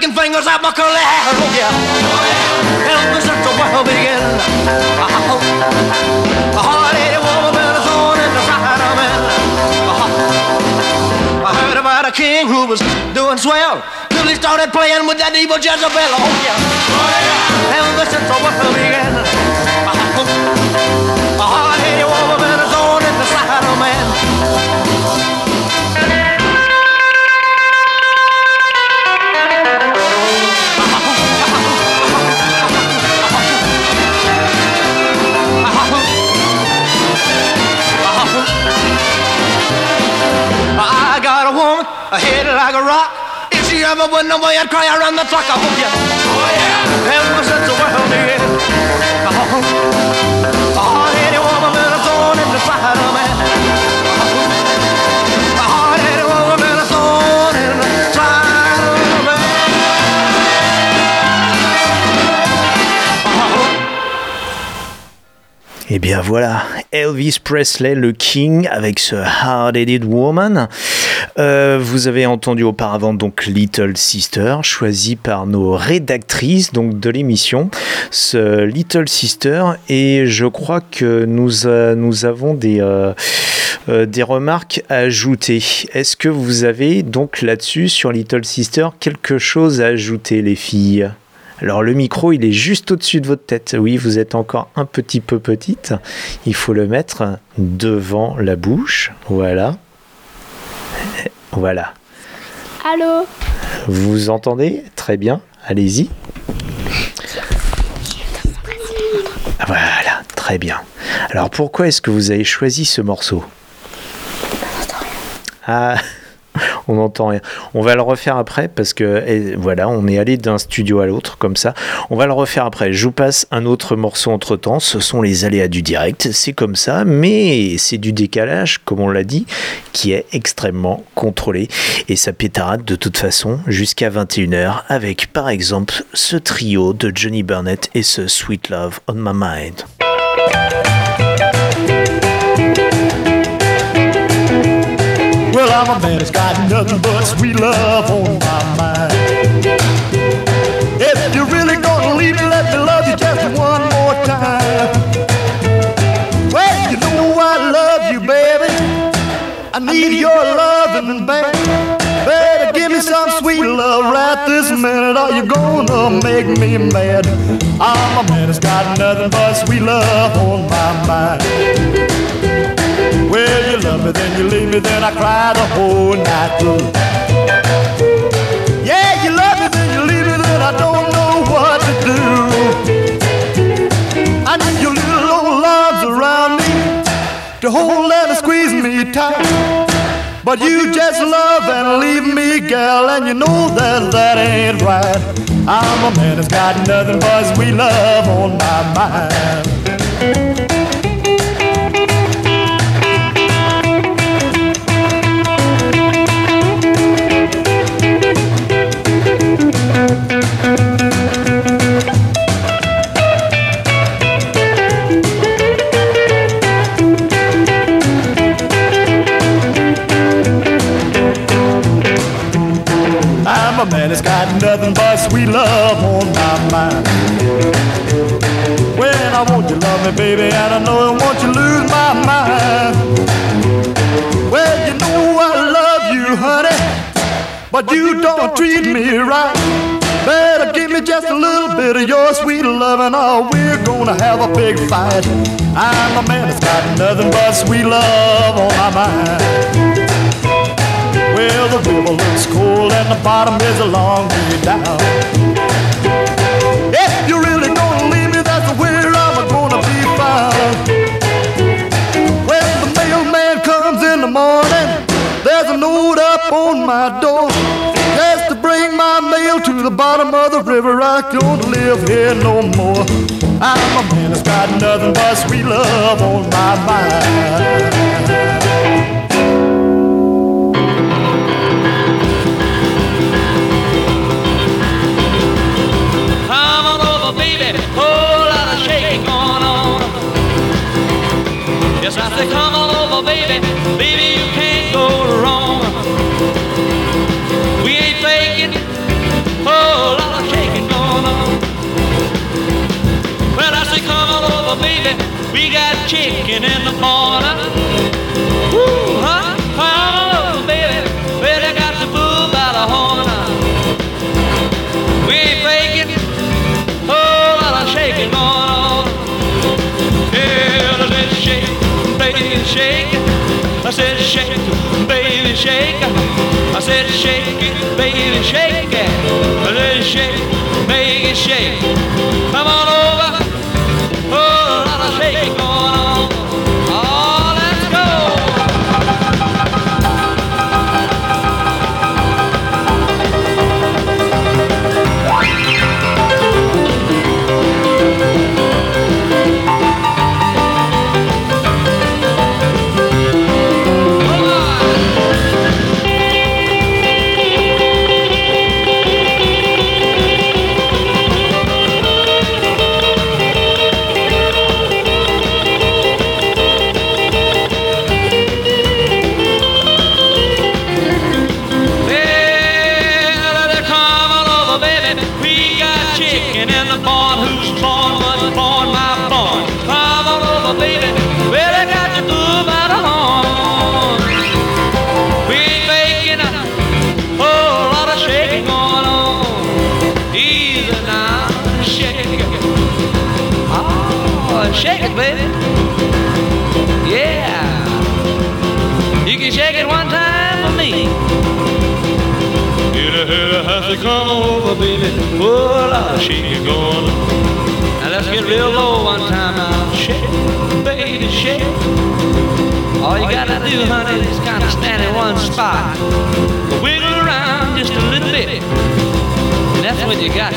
shaking 0.00 0.16
fingers 0.16 0.46
at 0.46 0.62
my 0.62 0.72
curly 0.72 0.96
hair. 0.96 1.28
Oh 1.28 1.44
yeah, 1.52 1.68
helping 2.88 3.20
such 3.20 3.36
uh-huh. 3.36 3.52
a 3.52 3.60
world 3.60 3.84
begin. 3.84 4.16
Oh, 4.96 5.44
a 6.56 6.62
hard 6.64 6.96
headed 6.96 7.20
woman 7.20 7.52
with 7.52 7.76
a 7.76 7.82
thorn 7.84 8.16
in 8.16 8.32
the 8.32 8.42
side 8.48 8.80
of 8.80 8.96
it. 8.96 9.20
Oh, 9.92 11.44
I 11.44 11.52
heard 11.52 11.76
about 11.76 12.08
a 12.08 12.12
king 12.12 12.48
who 12.48 12.66
was 12.66 12.80
doing 13.12 13.36
swell 13.36 13.84
he 14.28 14.36
started 14.36 14.70
playing 14.70 15.08
with 15.08 15.18
that 15.18 15.34
evil 15.34 15.58
Jezebel. 15.58 15.90
Oh 15.90 16.22
yeah, 16.44 16.54
oh 16.54 17.08
yeah, 17.18 17.72
helping 17.74 18.08
such 18.14 18.30
a 18.30 18.36
world 18.40 18.74
begin. 18.78 19.12
A 21.34 21.46
hard 21.50 21.80
headed 21.80 22.06
woman. 22.06 22.49
Ever 43.90 44.30
Eh 65.92 65.98
bien 65.98 66.20
voilà, 66.20 66.62
Elvis 66.92 67.38
Presley, 67.42 67.96
le 67.96 68.12
King, 68.12 68.68
avec 68.70 69.00
ce 69.00 69.16
Hard-Headed 69.16 70.04
Woman. 70.04 70.68
Euh, 71.38 71.78
vous 71.80 72.08
avez 72.08 72.26
entendu 72.26 72.62
auparavant 72.62 73.14
donc 73.14 73.46
Little 73.46 73.96
Sister, 73.96 74.56
choisi 74.62 75.16
par 75.16 75.46
nos 75.46 75.72
rédactrices 75.72 76.72
donc 76.72 76.98
de 76.98 77.10
l'émission. 77.10 77.70
Ce 78.10 78.64
Little 78.64 79.08
Sister, 79.08 79.64
et 79.88 80.26
je 80.26 80.46
crois 80.46 80.80
que 80.80 81.24
nous, 81.24 81.66
euh, 81.66 82.12
avons 82.22 82.54
des, 82.54 82.80
euh, 82.80 83.14
des 83.88 84.22
remarques 84.22 84.82
à 84.88 84.96
ajouter. 84.96 85.62
Est-ce 85.92 86.16
que 86.16 86.28
vous 86.28 86.64
avez 86.64 87.02
donc 87.02 87.42
là-dessus, 87.42 87.88
sur 87.88 88.12
Little 88.12 88.44
Sister, 88.44 88.88
quelque 89.00 89.38
chose 89.38 89.80
à 89.80 89.86
ajouter, 89.86 90.42
les 90.42 90.56
filles? 90.56 91.10
Alors 91.60 91.82
le 91.82 91.92
micro, 91.92 92.32
il 92.32 92.44
est 92.44 92.52
juste 92.52 92.90
au-dessus 92.90 93.20
de 93.20 93.26
votre 93.26 93.44
tête. 93.44 93.76
Oui, 93.78 93.98
vous 93.98 94.18
êtes 94.18 94.34
encore 94.34 94.70
un 94.76 94.86
petit 94.86 95.20
peu 95.20 95.38
petite. 95.38 95.92
Il 96.46 96.54
faut 96.54 96.72
le 96.72 96.86
mettre 96.86 97.38
devant 97.58 98.36
la 98.38 98.56
bouche. 98.56 99.12
Voilà. 99.28 99.76
Voilà. 101.52 101.94
Allô 102.84 103.26
Vous 103.88 104.30
entendez 104.30 104.84
Très 104.96 105.16
bien. 105.16 105.40
Allez-y. 105.66 106.08
Voilà, 109.66 110.22
très 110.34 110.58
bien. 110.58 110.80
Alors 111.30 111.50
pourquoi 111.50 111.88
est-ce 111.88 112.00
que 112.00 112.10
vous 112.10 112.30
avez 112.30 112.44
choisi 112.44 112.84
ce 112.84 113.00
morceau? 113.00 113.44
Ah, 115.66 115.96
on 116.88 116.94
n'entend 116.94 117.28
rien. 117.28 117.40
On 117.74 117.82
va 117.82 117.94
le 117.94 118.02
refaire 118.02 118.36
après 118.36 118.68
parce 118.68 118.92
que 118.94 119.54
voilà, 119.56 119.88
on 119.88 120.06
est 120.06 120.18
allé 120.18 120.36
d'un 120.36 120.58
studio 120.58 121.00
à 121.00 121.06
l'autre 121.06 121.38
comme 121.38 121.56
ça. 121.56 121.74
On 122.10 122.16
va 122.16 122.26
le 122.26 122.32
refaire 122.32 122.64
après. 122.64 122.92
Je 122.92 123.04
vous 123.06 123.12
passe 123.12 123.46
un 123.50 123.66
autre 123.66 123.96
morceau 123.96 124.30
entre 124.30 124.56
temps. 124.56 124.80
Ce 124.80 125.00
sont 125.00 125.22
les 125.22 125.44
aléas 125.44 125.68
du 125.68 125.82
direct. 125.82 126.28
C'est 126.32 126.52
comme 126.52 126.76
ça, 126.76 127.04
mais 127.04 127.76
c'est 127.78 127.98
du 127.98 128.12
décalage, 128.12 128.78
comme 128.84 129.00
on 129.00 129.08
l'a 129.08 129.24
dit, 129.24 129.46
qui 129.92 130.12
est 130.12 130.26
extrêmement 130.32 131.04
contrôlé. 131.14 131.68
Et 132.08 132.16
ça 132.16 132.32
pétarade 132.32 132.84
de 132.84 132.96
toute 132.96 133.16
façon 133.16 133.60
jusqu'à 133.66 134.10
21h 134.10 134.82
avec 134.88 135.32
par 135.32 135.48
exemple 135.48 136.04
ce 136.14 136.36
trio 136.36 136.92
de 136.92 137.12
Johnny 137.14 137.42
Burnett 137.42 137.90
et 137.94 138.02
ce 138.02 138.26
Sweet 138.26 138.70
Love 138.70 139.00
on 139.08 139.14
My 139.14 139.32
Mind. 139.34 140.89
I'm 145.72 145.96
a 145.96 146.00
man 146.02 146.18
that's 146.18 146.30
got 146.30 146.68
nothing 146.68 147.00
but 147.00 147.22
sweet 147.24 147.58
love 147.58 148.10
on 148.10 148.38
my 148.40 148.76
mind. 148.76 149.66
If 151.00 151.34
you're 151.34 151.46
really 151.46 151.80
gonna 151.80 152.16
leave 152.16 152.34
me, 152.34 152.42
let 152.42 152.64
me 152.72 152.78
love 152.78 153.06
you 153.06 153.16
just 153.16 153.44
one 153.58 153.82
more 153.94 154.14
time. 154.24 154.90
Well, 156.52 156.90
you 156.90 156.98
know 156.98 157.38
I 157.38 157.70
love 157.70 158.12
you, 158.12 158.20
baby. 158.20 158.70
I 159.72 159.78
need 159.78 160.18
your 160.18 160.28
loving, 160.28 161.24
baby. 161.24 161.58
Better 162.26 162.72
give 162.72 162.90
me 162.90 163.00
some 163.00 163.30
sweet 163.38 163.62
love 163.62 164.12
right 164.12 164.44
this 164.48 164.70
minute, 164.70 165.16
or 165.16 165.30
you're 165.30 165.46
gonna 165.46 166.20
make 166.22 166.46
me 166.58 166.78
mad. 166.78 167.26
I'm 167.80 168.26
a 168.26 168.28
man 168.28 168.48
that's 168.48 168.58
got 168.58 168.98
nothing 168.98 169.30
but 169.30 169.54
sweet 169.54 169.82
love 169.82 170.36
on 170.36 170.68
my 170.68 171.06
mind. 171.06 172.39
You 173.50 173.78
love 173.78 174.04
me, 174.04 174.12
then 174.12 174.38
you 174.38 174.48
leave 174.48 174.68
me, 174.68 174.78
then 174.78 175.02
I 175.02 175.10
cry 175.12 175.52
the 175.52 175.66
whole 175.74 176.14
night 176.14 176.58
through. 176.58 176.86
Yeah, 178.84 179.24
you 179.24 179.30
love 179.30 179.58
me, 179.60 179.68
then 179.68 179.88
you 179.94 180.02
leave 180.10 180.26
me, 180.26 180.36
then 180.42 180.60
I 180.62 180.72
don't 180.78 181.10
know 181.16 181.42
what 181.50 181.80
to 181.86 181.92
do. 182.06 182.20
I 184.46 184.56
need 184.56 184.80
your 184.80 184.94
little 184.94 185.30
old 185.38 185.64
arms 185.64 186.02
around 186.12 186.58
me 186.58 187.02
to 187.60 187.70
hold 187.70 188.12
and 188.12 188.36
squeeze 188.38 188.72
me 188.72 189.10
tight. 189.12 189.46
But 190.44 190.60
you 190.60 190.92
just 190.92 191.20
love 191.20 191.64
and 191.64 192.00
leave 192.00 192.34
me, 192.34 192.66
gal, 192.68 193.10
and 193.10 193.26
you 193.26 193.34
know 193.34 193.68
that 193.74 194.10
that 194.12 194.38
ain't 194.38 194.80
right. 194.82 195.22
I'm 195.68 196.12
a 196.12 196.16
man 196.16 196.36
that's 196.36 196.48
got 196.48 196.76
nothing 196.88 197.20
but 197.20 197.54
sweet 197.54 197.72
love 197.72 198.26
on 198.28 198.58
my 198.58 198.94
mind. 198.94 199.79
Sweet 225.30 225.46
love 225.46 225.98
on 226.02 226.26
my 226.32 226.56
mind. 226.72 227.06
When 228.98 229.30
I 229.32 229.46
want 229.48 229.70
you 229.70 229.76
love 229.76 230.04
me, 230.04 230.12
baby, 230.16 230.42
and 230.42 230.74
I 230.74 230.78
know 230.84 230.98
I 231.08 231.12
want 231.22 231.38
you 231.42 231.50
lose 231.54 231.86
my 231.90 232.10
mind. 232.26 232.96
Well, 234.50 234.76
you 234.86 234.94
know 234.98 235.38
I 235.38 235.52
love 235.78 236.04
you, 236.14 236.36
honey, 236.36 236.78
but 237.70 237.90
you 237.92 238.20
don't 238.20 238.56
treat 238.56 238.84
me 238.84 239.18
right. 239.18 239.54
Better 240.26 240.72
give 240.72 240.90
me 240.90 241.00
just 241.00 241.28
a 241.28 241.34
little 241.34 241.76
bit 241.76 241.96
of 241.96 242.08
your 242.08 242.34
sweet 242.34 242.62
loving, 242.62 243.14
or 243.14 243.46
oh, 243.46 243.50
we're 243.52 243.82
gonna 243.84 244.20
have 244.20 244.40
a 244.40 244.52
big 244.52 244.78
fight. 244.88 245.24
I'm 245.76 246.24
a 246.24 246.28
man 246.28 246.48
that's 246.48 246.60
got 246.60 246.98
nothing 246.98 247.30
but 247.30 247.52
sweet 247.52 247.84
love 247.84 248.58
on 248.58 248.76
my 248.76 248.90
mind. 248.90 249.99
Well, 251.40 251.68
the 251.70 251.80
river 251.88 252.12
looks 252.12 252.44
cold 252.44 252.92
and 252.92 253.08
the 253.10 253.18
bottom 253.24 253.54
is 253.62 253.80
a 253.80 253.86
long 253.86 254.28
way 254.28 254.60
down. 254.60 255.00
If 256.92 257.12
you're 257.26 257.40
really 257.40 257.72
gonna 257.72 258.12
leave 258.12 258.28
me, 258.28 258.42
that's 258.42 258.68
where 258.78 259.08
I'm 259.08 259.48
gonna 259.48 259.80
be 259.88 259.98
found. 260.20 260.76
When 262.44 262.72
the 262.84 262.90
mailman 262.92 263.56
comes 263.64 264.02
in 264.04 264.20
the 264.20 264.26
morning, 264.28 264.88
there's 265.42 265.70
a 265.70 265.78
note 265.78 266.18
up 266.18 266.52
on 266.52 266.84
my 266.84 267.18
door. 267.22 267.48
Just 268.20 268.50
to 268.50 268.54
bring 268.54 268.94
my 268.94 269.20
mail 269.32 269.60
to 269.60 269.82
the 269.82 269.90
bottom 269.90 270.34
of 270.34 270.50
the 270.52 270.60
river, 270.60 271.00
I 271.00 271.22
don't 271.32 271.64
live 271.70 272.06
here 272.06 272.34
no 272.34 272.60
more. 272.76 273.06
I'm 273.64 273.92
a 273.96 274.02
man 274.12 274.32
that's 274.32 274.42
got 274.42 274.68
nothing 274.78 275.14
but 275.14 275.36
sweet 275.36 275.64
love 275.64 276.20
on 276.20 276.50
my 276.50 276.76
mind. 276.84 278.59
Baby. 287.36 287.78
Whole 287.94 288.46
lot 288.50 288.74
of 288.74 288.80
shaking 288.84 289.24
going 289.24 289.62
on. 289.62 290.00
Yes, 292.02 292.16
I 292.16 292.28
say, 292.36 292.48
come 292.50 292.74
on 292.74 292.90
over, 292.90 293.24
baby. 293.24 293.60
Baby, 293.96 294.26
you 294.40 294.46
can't 294.58 294.92
go 294.92 295.06
wrong. 295.40 295.80
We 297.84 297.92
ain't 297.96 298.18
faking. 298.24 298.72
Whole 299.62 300.18
lot 300.18 300.42
of 300.42 300.48
shaking 300.50 300.88
going 300.88 301.24
on. 301.24 301.48
Well, 303.56 303.74
I 303.74 303.84
say, 303.92 304.00
come 304.00 304.28
on 304.36 304.44
over, 304.50 304.82
baby. 304.82 305.14
We 305.52 305.70
got 305.70 305.94
chicken 306.08 306.64
in 306.64 306.84
the 306.84 306.92
morning. 306.98 307.58
Woo, 308.74 309.19
shake 322.70 323.12
it. 323.12 323.24
I 323.84 323.90
said, 323.90 324.16
shake 324.18 324.52
it, 324.54 325.08
baby, 325.08 325.54
shake 325.56 325.98
it. 325.98 326.14
I 326.76 326.80
said, 326.80 327.06
shake 327.10 327.58
it, 327.58 327.74
baby, 327.96 328.42
shake 328.44 328.94
it. 328.94 329.10
I 329.66 329.70
said, 329.74 330.04
shake 330.04 330.38
it, 330.38 330.86
baby, 330.86 331.34
shake. 331.34 331.80
Come 332.52 332.66
on 332.66 332.88
over. 332.88 332.99
Shake 394.80 395.02
it, 395.02 395.14
baby. 395.14 395.44
Yeah. 397.04 397.60
You 399.26 399.36
can 399.38 399.52
shake 399.52 399.76
it 399.76 399.86
one 399.86 400.08
time 400.08 400.56
for 400.64 400.72
me. 400.76 401.04
A 403.10 403.26
head 403.26 403.64
has 403.66 403.84
to 403.94 404.02
come 404.02 404.28
over, 404.30 404.74
baby. 404.80 405.12
Oh, 405.36 405.84
a 405.84 405.92
lot 405.92 406.14
of 406.14 406.20
shaking 406.22 406.64
going. 406.64 407.04
Now 408.00 408.08
let's 408.08 408.26
get 408.28 408.44
real 408.44 408.70
low 408.70 409.04
one 409.04 409.20
time 409.28 409.56
now. 409.56 409.92
Shake, 409.92 410.24
baby, 410.82 411.28
shake. 411.28 411.60
All 413.04 413.18
you 413.20 413.28
gotta 413.28 413.60
do, 413.68 413.84
honey, 413.84 414.20
is 414.24 414.38
kind 414.48 414.64
of 414.64 414.70
stand 414.70 415.02
in 415.02 415.14
one 415.14 415.36
spot. 415.36 415.98
Wiggle 416.82 417.12
around 417.20 417.76
just 417.76 417.92
a 417.92 418.00
little 418.08 418.30
bit. 418.30 418.62
And 418.62 419.84
that's 419.84 420.02
what 420.06 420.22
you 420.22 420.30
got. 420.30 420.54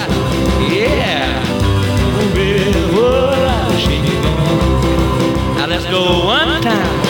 Yeah. 0.72 1.44
Oh, 2.16 2.32
baby, 2.34 2.72
oh, 2.96 3.53
Now 5.64 5.70
let's 5.70 5.86
go 5.86 6.26
one 6.26 6.62
time. 6.62 7.03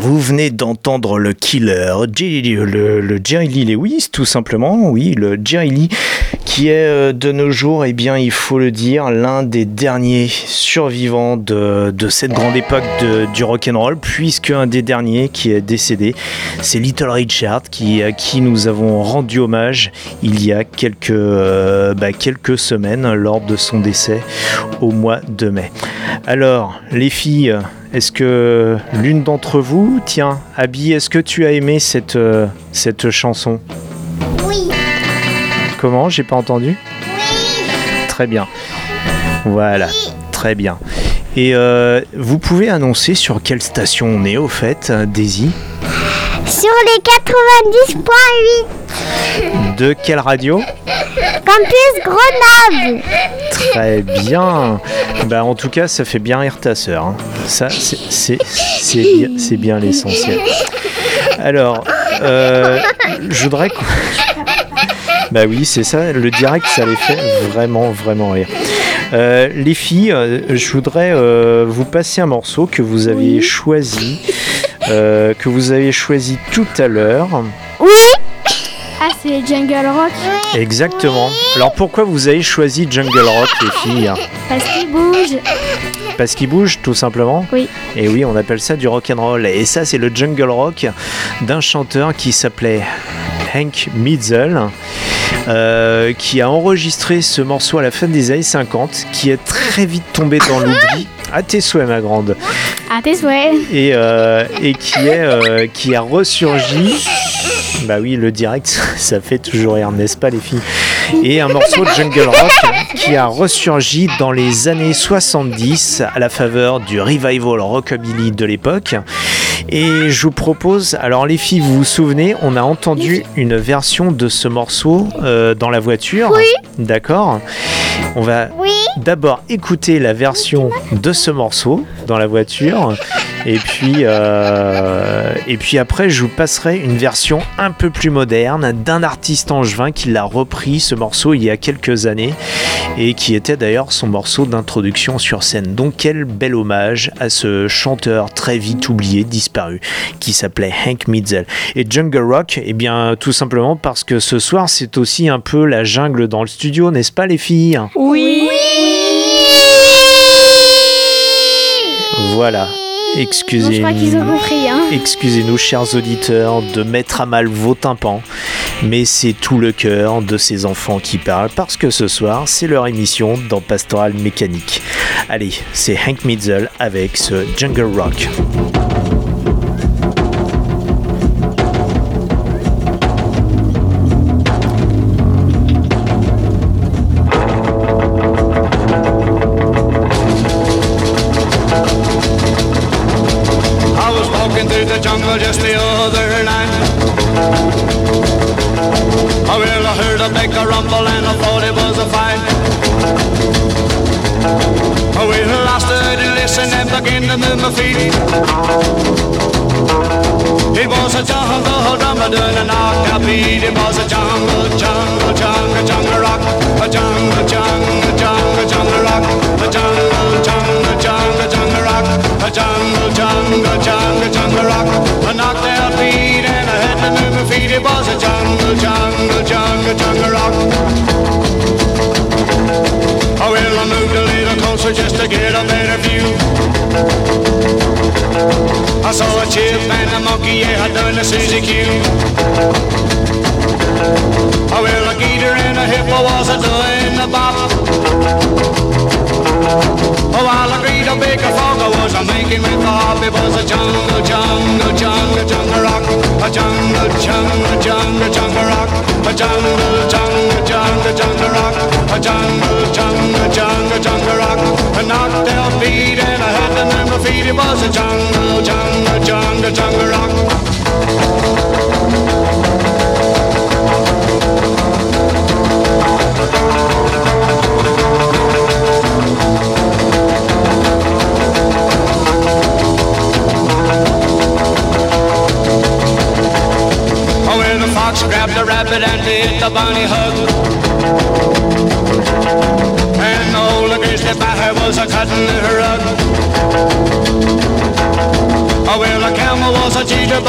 Vous 0.00 0.18
venez 0.18 0.50
d'entendre 0.50 1.18
le 1.18 1.32
killer, 1.32 1.94
le, 2.18 3.00
le 3.00 3.20
Jerry 3.22 3.48
Lee 3.48 3.64
Lewis, 3.64 4.08
tout 4.10 4.24
simplement, 4.24 4.90
oui, 4.90 5.14
le 5.16 5.38
Jerry 5.42 5.70
Lee, 5.70 5.88
qui 6.54 6.68
est 6.68 6.86
euh, 6.86 7.12
de 7.12 7.32
nos 7.32 7.50
jours, 7.50 7.84
eh 7.84 7.92
bien, 7.92 8.16
il 8.16 8.30
faut 8.30 8.60
le 8.60 8.70
dire, 8.70 9.10
l'un 9.10 9.42
des 9.42 9.64
derniers 9.64 10.28
survivants 10.28 11.36
de, 11.36 11.92
cette 12.08 12.30
grande 12.30 12.54
époque 12.54 12.84
de- 13.00 13.26
du 13.34 13.42
rock'n'roll, 13.42 13.96
puisque 13.98 14.52
un 14.52 14.68
des 14.68 14.80
derniers 14.80 15.28
qui 15.30 15.50
est 15.50 15.60
décédé, 15.60 16.14
c'est 16.62 16.78
Little 16.78 17.10
Richard, 17.10 17.62
qui, 17.72 18.04
à 18.04 18.12
qui 18.12 18.40
nous 18.40 18.68
avons 18.68 19.02
rendu 19.02 19.40
hommage 19.40 19.90
il 20.22 20.44
y 20.46 20.52
a 20.52 20.62
quelques, 20.62 21.10
euh, 21.10 21.92
bah, 21.92 22.12
quelques 22.12 22.56
semaines 22.56 23.12
lors 23.14 23.40
de 23.40 23.56
son 23.56 23.80
décès 23.80 24.22
au 24.80 24.92
mois 24.92 25.18
de 25.26 25.48
mai. 25.50 25.72
Alors, 26.24 26.80
les 26.92 27.10
filles, 27.10 27.58
est-ce 27.92 28.12
que 28.12 28.76
l'une 29.02 29.24
d'entre 29.24 29.58
vous, 29.58 30.00
tiens, 30.06 30.38
Abby, 30.56 30.92
est-ce 30.92 31.10
que 31.10 31.18
tu 31.18 31.46
as 31.46 31.50
aimé 31.50 31.80
cette, 31.80 32.14
euh, 32.14 32.46
cette 32.70 33.10
chanson? 33.10 33.58
Oui. 34.46 34.68
Comment 35.84 36.08
J'ai 36.08 36.22
pas 36.22 36.36
entendu 36.36 36.78
Très 38.08 38.26
bien. 38.26 38.48
Voilà, 39.44 39.88
très 40.32 40.54
bien. 40.54 40.78
Et 41.36 41.54
euh, 41.54 42.00
vous 42.16 42.38
pouvez 42.38 42.70
annoncer 42.70 43.14
sur 43.14 43.42
quelle 43.42 43.60
station 43.60 44.06
on 44.06 44.24
est 44.24 44.38
au 44.38 44.48
fait, 44.48 44.88
euh, 44.88 45.04
Daisy? 45.04 45.50
Sur 46.46 46.70
les 46.86 47.02
90.8 49.42 49.76
De 49.76 49.92
quelle 49.92 50.20
radio? 50.20 50.58
Campus 51.18 52.02
Grenoble. 52.02 53.02
Très 53.50 54.00
bien. 54.00 54.80
Bah, 55.26 55.44
en 55.44 55.54
tout 55.54 55.68
cas, 55.68 55.86
ça 55.86 56.06
fait 56.06 56.18
bien 56.18 56.38
rire 56.38 56.60
ta 56.62 56.74
sœur. 56.74 57.04
hein. 57.04 57.16
Ça, 57.46 57.68
c'est- 57.68 58.38
bien, 58.94 59.28
bien 59.58 59.78
l'essentiel. 59.80 60.40
Alors, 61.38 61.84
euh, 62.22 62.78
je 63.28 63.42
voudrais 63.42 63.68
Bah 65.34 65.46
oui, 65.48 65.64
c'est 65.64 65.82
ça. 65.82 66.12
Le 66.12 66.30
direct, 66.30 66.64
ça 66.64 66.86
les 66.86 66.94
fait 66.94 67.18
vraiment, 67.50 67.90
vraiment 67.90 68.30
rire. 68.30 68.46
Euh, 69.12 69.48
les 69.52 69.74
filles, 69.74 70.12
euh, 70.12 70.42
je 70.56 70.70
voudrais 70.70 71.10
euh, 71.12 71.64
vous 71.66 71.84
passer 71.84 72.20
un 72.20 72.26
morceau 72.26 72.66
que 72.66 72.82
vous 72.82 73.08
avez 73.08 73.40
choisi, 73.40 74.20
euh, 74.90 75.34
que 75.36 75.48
vous 75.48 75.72
avez 75.72 75.90
choisi 75.90 76.38
tout 76.52 76.68
à 76.78 76.86
l'heure. 76.86 77.42
Oui 77.80 77.90
Ah, 79.02 79.08
c'est 79.20 79.44
Jungle 79.44 79.88
Rock. 79.88 80.12
Exactement. 80.54 81.28
Alors 81.56 81.72
pourquoi 81.72 82.04
vous 82.04 82.28
avez 82.28 82.42
choisi 82.42 82.86
Jungle 82.88 83.18
Rock, 83.18 83.48
les 83.60 83.70
filles? 83.90 84.12
Parce 84.48 84.62
qu'il 84.62 84.88
bouge. 84.88 85.36
Parce 86.16 86.36
qu'il 86.36 86.48
bouge, 86.48 86.78
tout 86.80 86.94
simplement? 86.94 87.44
Oui. 87.52 87.68
Et 87.96 88.06
oui, 88.06 88.24
on 88.24 88.36
appelle 88.36 88.60
ça 88.60 88.76
du 88.76 88.86
rock 88.86 89.10
and 89.10 89.20
roll. 89.20 89.46
Et 89.46 89.64
ça, 89.64 89.84
c'est 89.84 89.98
le 89.98 90.12
jungle 90.14 90.48
rock 90.48 90.86
d'un 91.40 91.60
chanteur 91.60 92.14
qui 92.14 92.30
s'appelait 92.30 92.82
Hank 93.54 93.88
Mitchell, 93.94 94.60
euh, 95.48 96.12
qui 96.12 96.40
a 96.40 96.50
enregistré 96.50 97.22
ce 97.22 97.40
morceau 97.40 97.78
à 97.78 97.82
la 97.82 97.90
fin 97.90 98.08
des 98.08 98.30
années 98.32 98.42
50, 98.42 99.06
qui 99.12 99.30
est 99.30 99.42
très 99.44 99.86
vite 99.86 100.04
tombé 100.12 100.38
dans 100.48 100.58
l'oubli. 100.58 101.06
À 101.32 101.42
tes 101.42 101.60
souhaits, 101.60 101.86
ma 101.86 102.00
grande. 102.00 102.36
À 102.90 103.00
tes 103.00 103.14
souhaits. 103.14 103.52
Et, 103.72 103.92
euh, 103.94 104.44
et 104.60 104.74
qui, 104.74 104.98
est, 104.98 105.20
euh, 105.20 105.66
qui 105.72 105.94
a 105.94 106.00
ressurgi. 106.00 107.06
Bah 107.84 107.96
oui, 108.00 108.16
le 108.16 108.32
direct, 108.32 108.66
ça 108.96 109.20
fait 109.20 109.38
toujours 109.38 109.74
rire, 109.74 109.92
n'est-ce 109.92 110.16
pas, 110.16 110.30
les 110.30 110.40
filles? 110.40 110.60
Et 111.22 111.40
un 111.40 111.48
morceau 111.48 111.84
de 111.84 111.90
jungle 111.90 112.22
rock 112.22 112.72
qui 112.96 113.14
a 113.14 113.26
ressurgi 113.26 114.08
dans 114.18 114.32
les 114.32 114.68
années 114.68 114.94
70 114.94 116.02
à 116.14 116.18
la 116.18 116.28
faveur 116.28 116.80
du 116.80 117.00
revival 117.00 117.60
rockabilly 117.60 118.32
de 118.32 118.44
l'époque. 118.46 118.96
Et 119.68 120.10
je 120.10 120.22
vous 120.22 120.30
propose, 120.30 120.94
alors 121.00 121.26
les 121.26 121.36
filles, 121.36 121.60
vous 121.60 121.78
vous 121.78 121.84
souvenez, 121.84 122.34
on 122.42 122.56
a 122.56 122.62
entendu 122.62 123.24
une 123.36 123.56
version 123.56 124.12
de 124.12 124.28
ce 124.28 124.48
morceau 124.48 125.08
euh, 125.22 125.54
dans 125.54 125.70
la 125.70 125.80
voiture. 125.80 126.30
Oui. 126.34 126.44
D'accord. 126.78 127.40
On 128.16 128.22
va 128.22 128.48
d'abord 128.96 129.42
écouter 129.48 129.98
la 129.98 130.12
version 130.12 130.70
de 130.92 131.12
ce 131.12 131.30
morceau 131.30 131.84
dans 132.06 132.18
la 132.18 132.26
voiture. 132.26 132.94
Et 133.46 133.56
puis, 133.56 133.96
euh, 134.00 135.23
et 135.46 135.56
puis 135.56 135.78
après, 135.78 136.08
je 136.08 136.22
vous 136.22 136.28
passerai 136.28 136.78
une 136.78 136.96
version 136.96 137.40
un 137.58 137.70
peu 137.70 137.90
plus 137.90 138.10
moderne 138.10 138.72
d'un 138.72 139.02
artiste 139.02 139.50
angevin 139.50 139.92
qui 139.92 140.10
l'a 140.10 140.24
repris 140.24 140.80
ce 140.80 140.94
morceau 140.94 141.34
il 141.34 141.44
y 141.44 141.50
a 141.50 141.56
quelques 141.56 142.06
années 142.06 142.32
et 142.96 143.14
qui 143.14 143.34
était 143.34 143.56
d'ailleurs 143.56 143.92
son 143.92 144.06
morceau 144.06 144.46
d'introduction 144.46 145.18
sur 145.18 145.42
scène. 145.42 145.74
Donc 145.74 145.94
quel 145.98 146.24
bel 146.24 146.54
hommage 146.54 147.10
à 147.20 147.28
ce 147.28 147.68
chanteur 147.68 148.32
très 148.32 148.58
vite 148.58 148.88
oublié, 148.88 149.24
disparu, 149.24 149.80
qui 150.20 150.32
s'appelait 150.32 150.72
Hank 150.86 151.08
Mitchell. 151.08 151.46
Et 151.76 151.84
Jungle 151.88 152.22
Rock, 152.22 152.60
eh 152.64 152.72
bien 152.72 153.14
tout 153.18 153.32
simplement 153.32 153.76
parce 153.76 154.04
que 154.04 154.20
ce 154.20 154.38
soir 154.38 154.68
c'est 154.68 154.96
aussi 154.96 155.28
un 155.28 155.40
peu 155.40 155.66
la 155.66 155.84
jungle 155.84 156.28
dans 156.28 156.40
le 156.40 156.48
studio, 156.48 156.90
n'est-ce 156.90 157.12
pas 157.12 157.26
les 157.26 157.38
filles? 157.38 157.80
Oui. 157.96 158.48
Voilà. 162.34 162.68
Excusez-nous, 163.16 163.86
excusez-nous, 164.92 165.56
chers 165.56 165.94
auditeurs, 165.94 166.62
de 166.62 166.82
mettre 166.82 167.20
à 167.20 167.26
mal 167.26 167.46
vos 167.46 167.74
tympans, 167.74 168.22
mais 168.82 169.04
c'est 169.04 169.32
tout 169.32 169.58
le 169.58 169.72
cœur 169.72 170.20
de 170.20 170.36
ces 170.36 170.66
enfants 170.66 170.98
qui 170.98 171.18
parlent 171.18 171.50
parce 171.54 171.76
que 171.76 171.90
ce 171.90 172.08
soir, 172.08 172.48
c'est 172.48 172.66
leur 172.66 172.86
émission 172.86 173.38
dans 173.48 173.60
Pastoral 173.60 174.14
Mécanique. 174.14 174.82
Allez, 175.28 175.52
c'est 175.72 175.96
Hank 176.06 176.24
Mitzel 176.24 176.70
avec 176.78 177.16
ce 177.16 177.44
Jungle 177.56 177.90
Rock. 177.96 178.28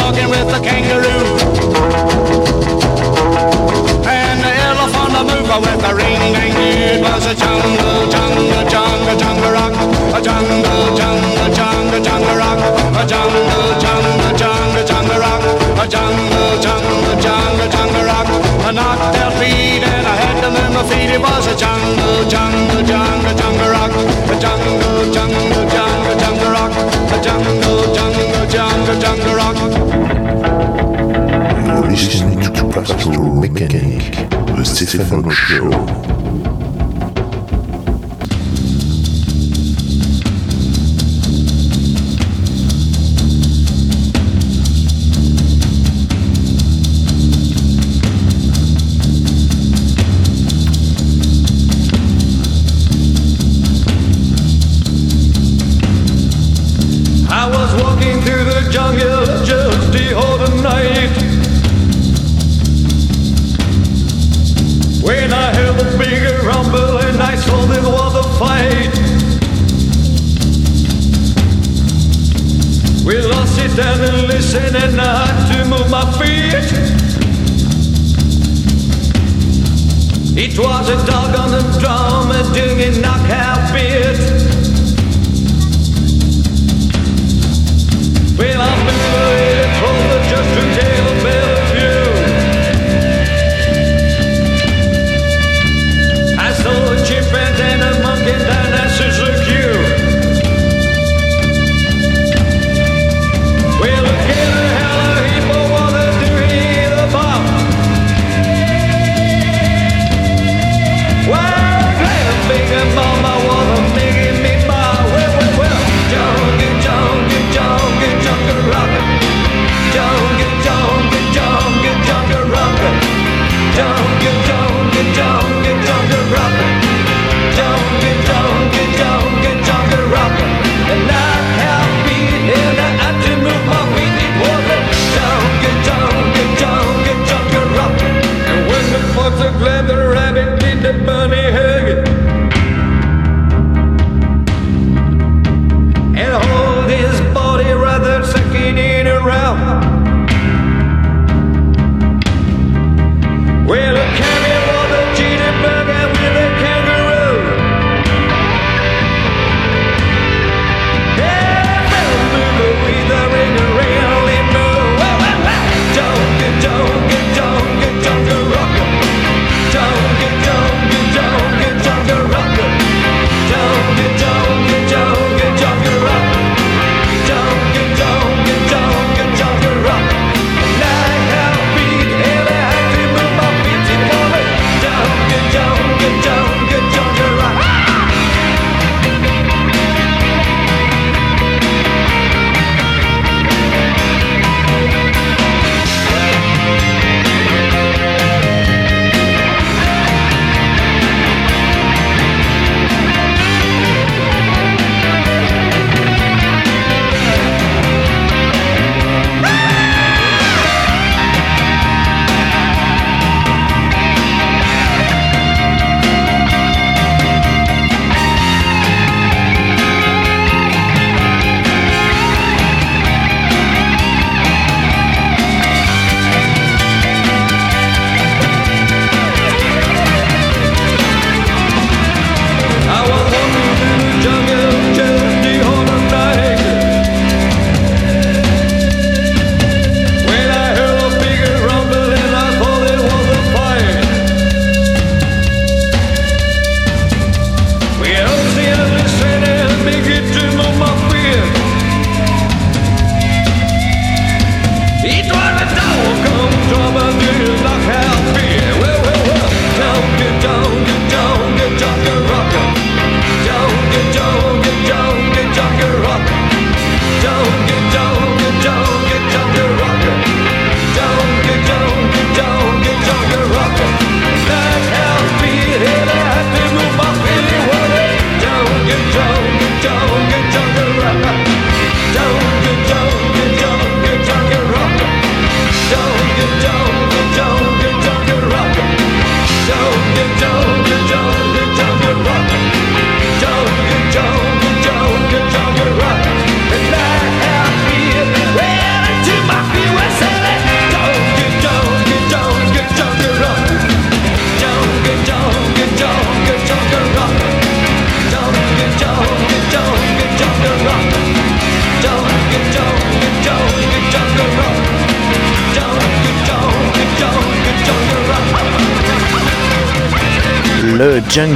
walking 0.05 0.29
with 0.29 0.47
the 0.53 0.61
kangaroo. 0.61 1.25
And 4.05 4.37
the 4.45 4.53
elephant 4.69 5.17
a 5.17 5.23
mover 5.25 5.59
with 5.65 5.79
the 5.81 5.93
ring 5.97 6.21
ding 6.35 6.53
It 6.93 7.01
was 7.01 7.25
a 7.25 7.33
jungle, 7.33 8.05
jungle, 8.13 8.61
jungle, 8.69 9.15
jungle 9.17 9.51
rock. 9.57 9.73
A 10.13 10.19
jungle, 10.21 10.61
jungle, 10.99 11.49
jungle, 11.57 12.01
jungle 12.05 12.37
rock. 12.37 12.59
A 13.01 13.03
jungle, 13.11 13.73
jungle, 13.81 14.31
jungle, 14.37 14.85
jungle 14.85 15.19
rock. 15.25 15.41
A 15.81 15.85
jungle, 15.93 16.53
jungle, 16.65 17.15
jungle, 17.25 17.69
jungle 17.73 18.05
rock. 18.05 18.27
I 18.67 18.71
knocked 18.77 19.09
their 19.17 19.31
feet 19.41 19.81
and 19.89 20.05
I 20.05 20.15
had 20.21 20.37
them 20.43 20.53
in 20.53 20.71
my 20.77 20.83
feet. 20.85 21.09
It 21.17 21.21
was 21.25 21.47
a 21.49 21.55
jungle, 21.57 22.29
jungle, 22.29 22.83
jungle, 22.85 23.33
jungle 23.41 23.69
rock. 23.73 23.93
A 24.29 24.35
jungle, 24.37 25.09
jungle, 25.15 25.65
jungle, 25.73 26.15
jungle 26.21 26.51
rock. 26.53 26.73
A 27.09 27.17
jungle, 27.25 27.95
jungle, 27.97 28.45
jungle, 28.53 28.99
jungle 29.01 29.35
rock. 29.35 29.84
listening 31.95 32.41
to 32.41 32.51
Classical 32.73 33.35
Mechanic, 33.35 34.11
the 34.29 34.63
Stephen 34.65 35.29
Show. 35.29 36.14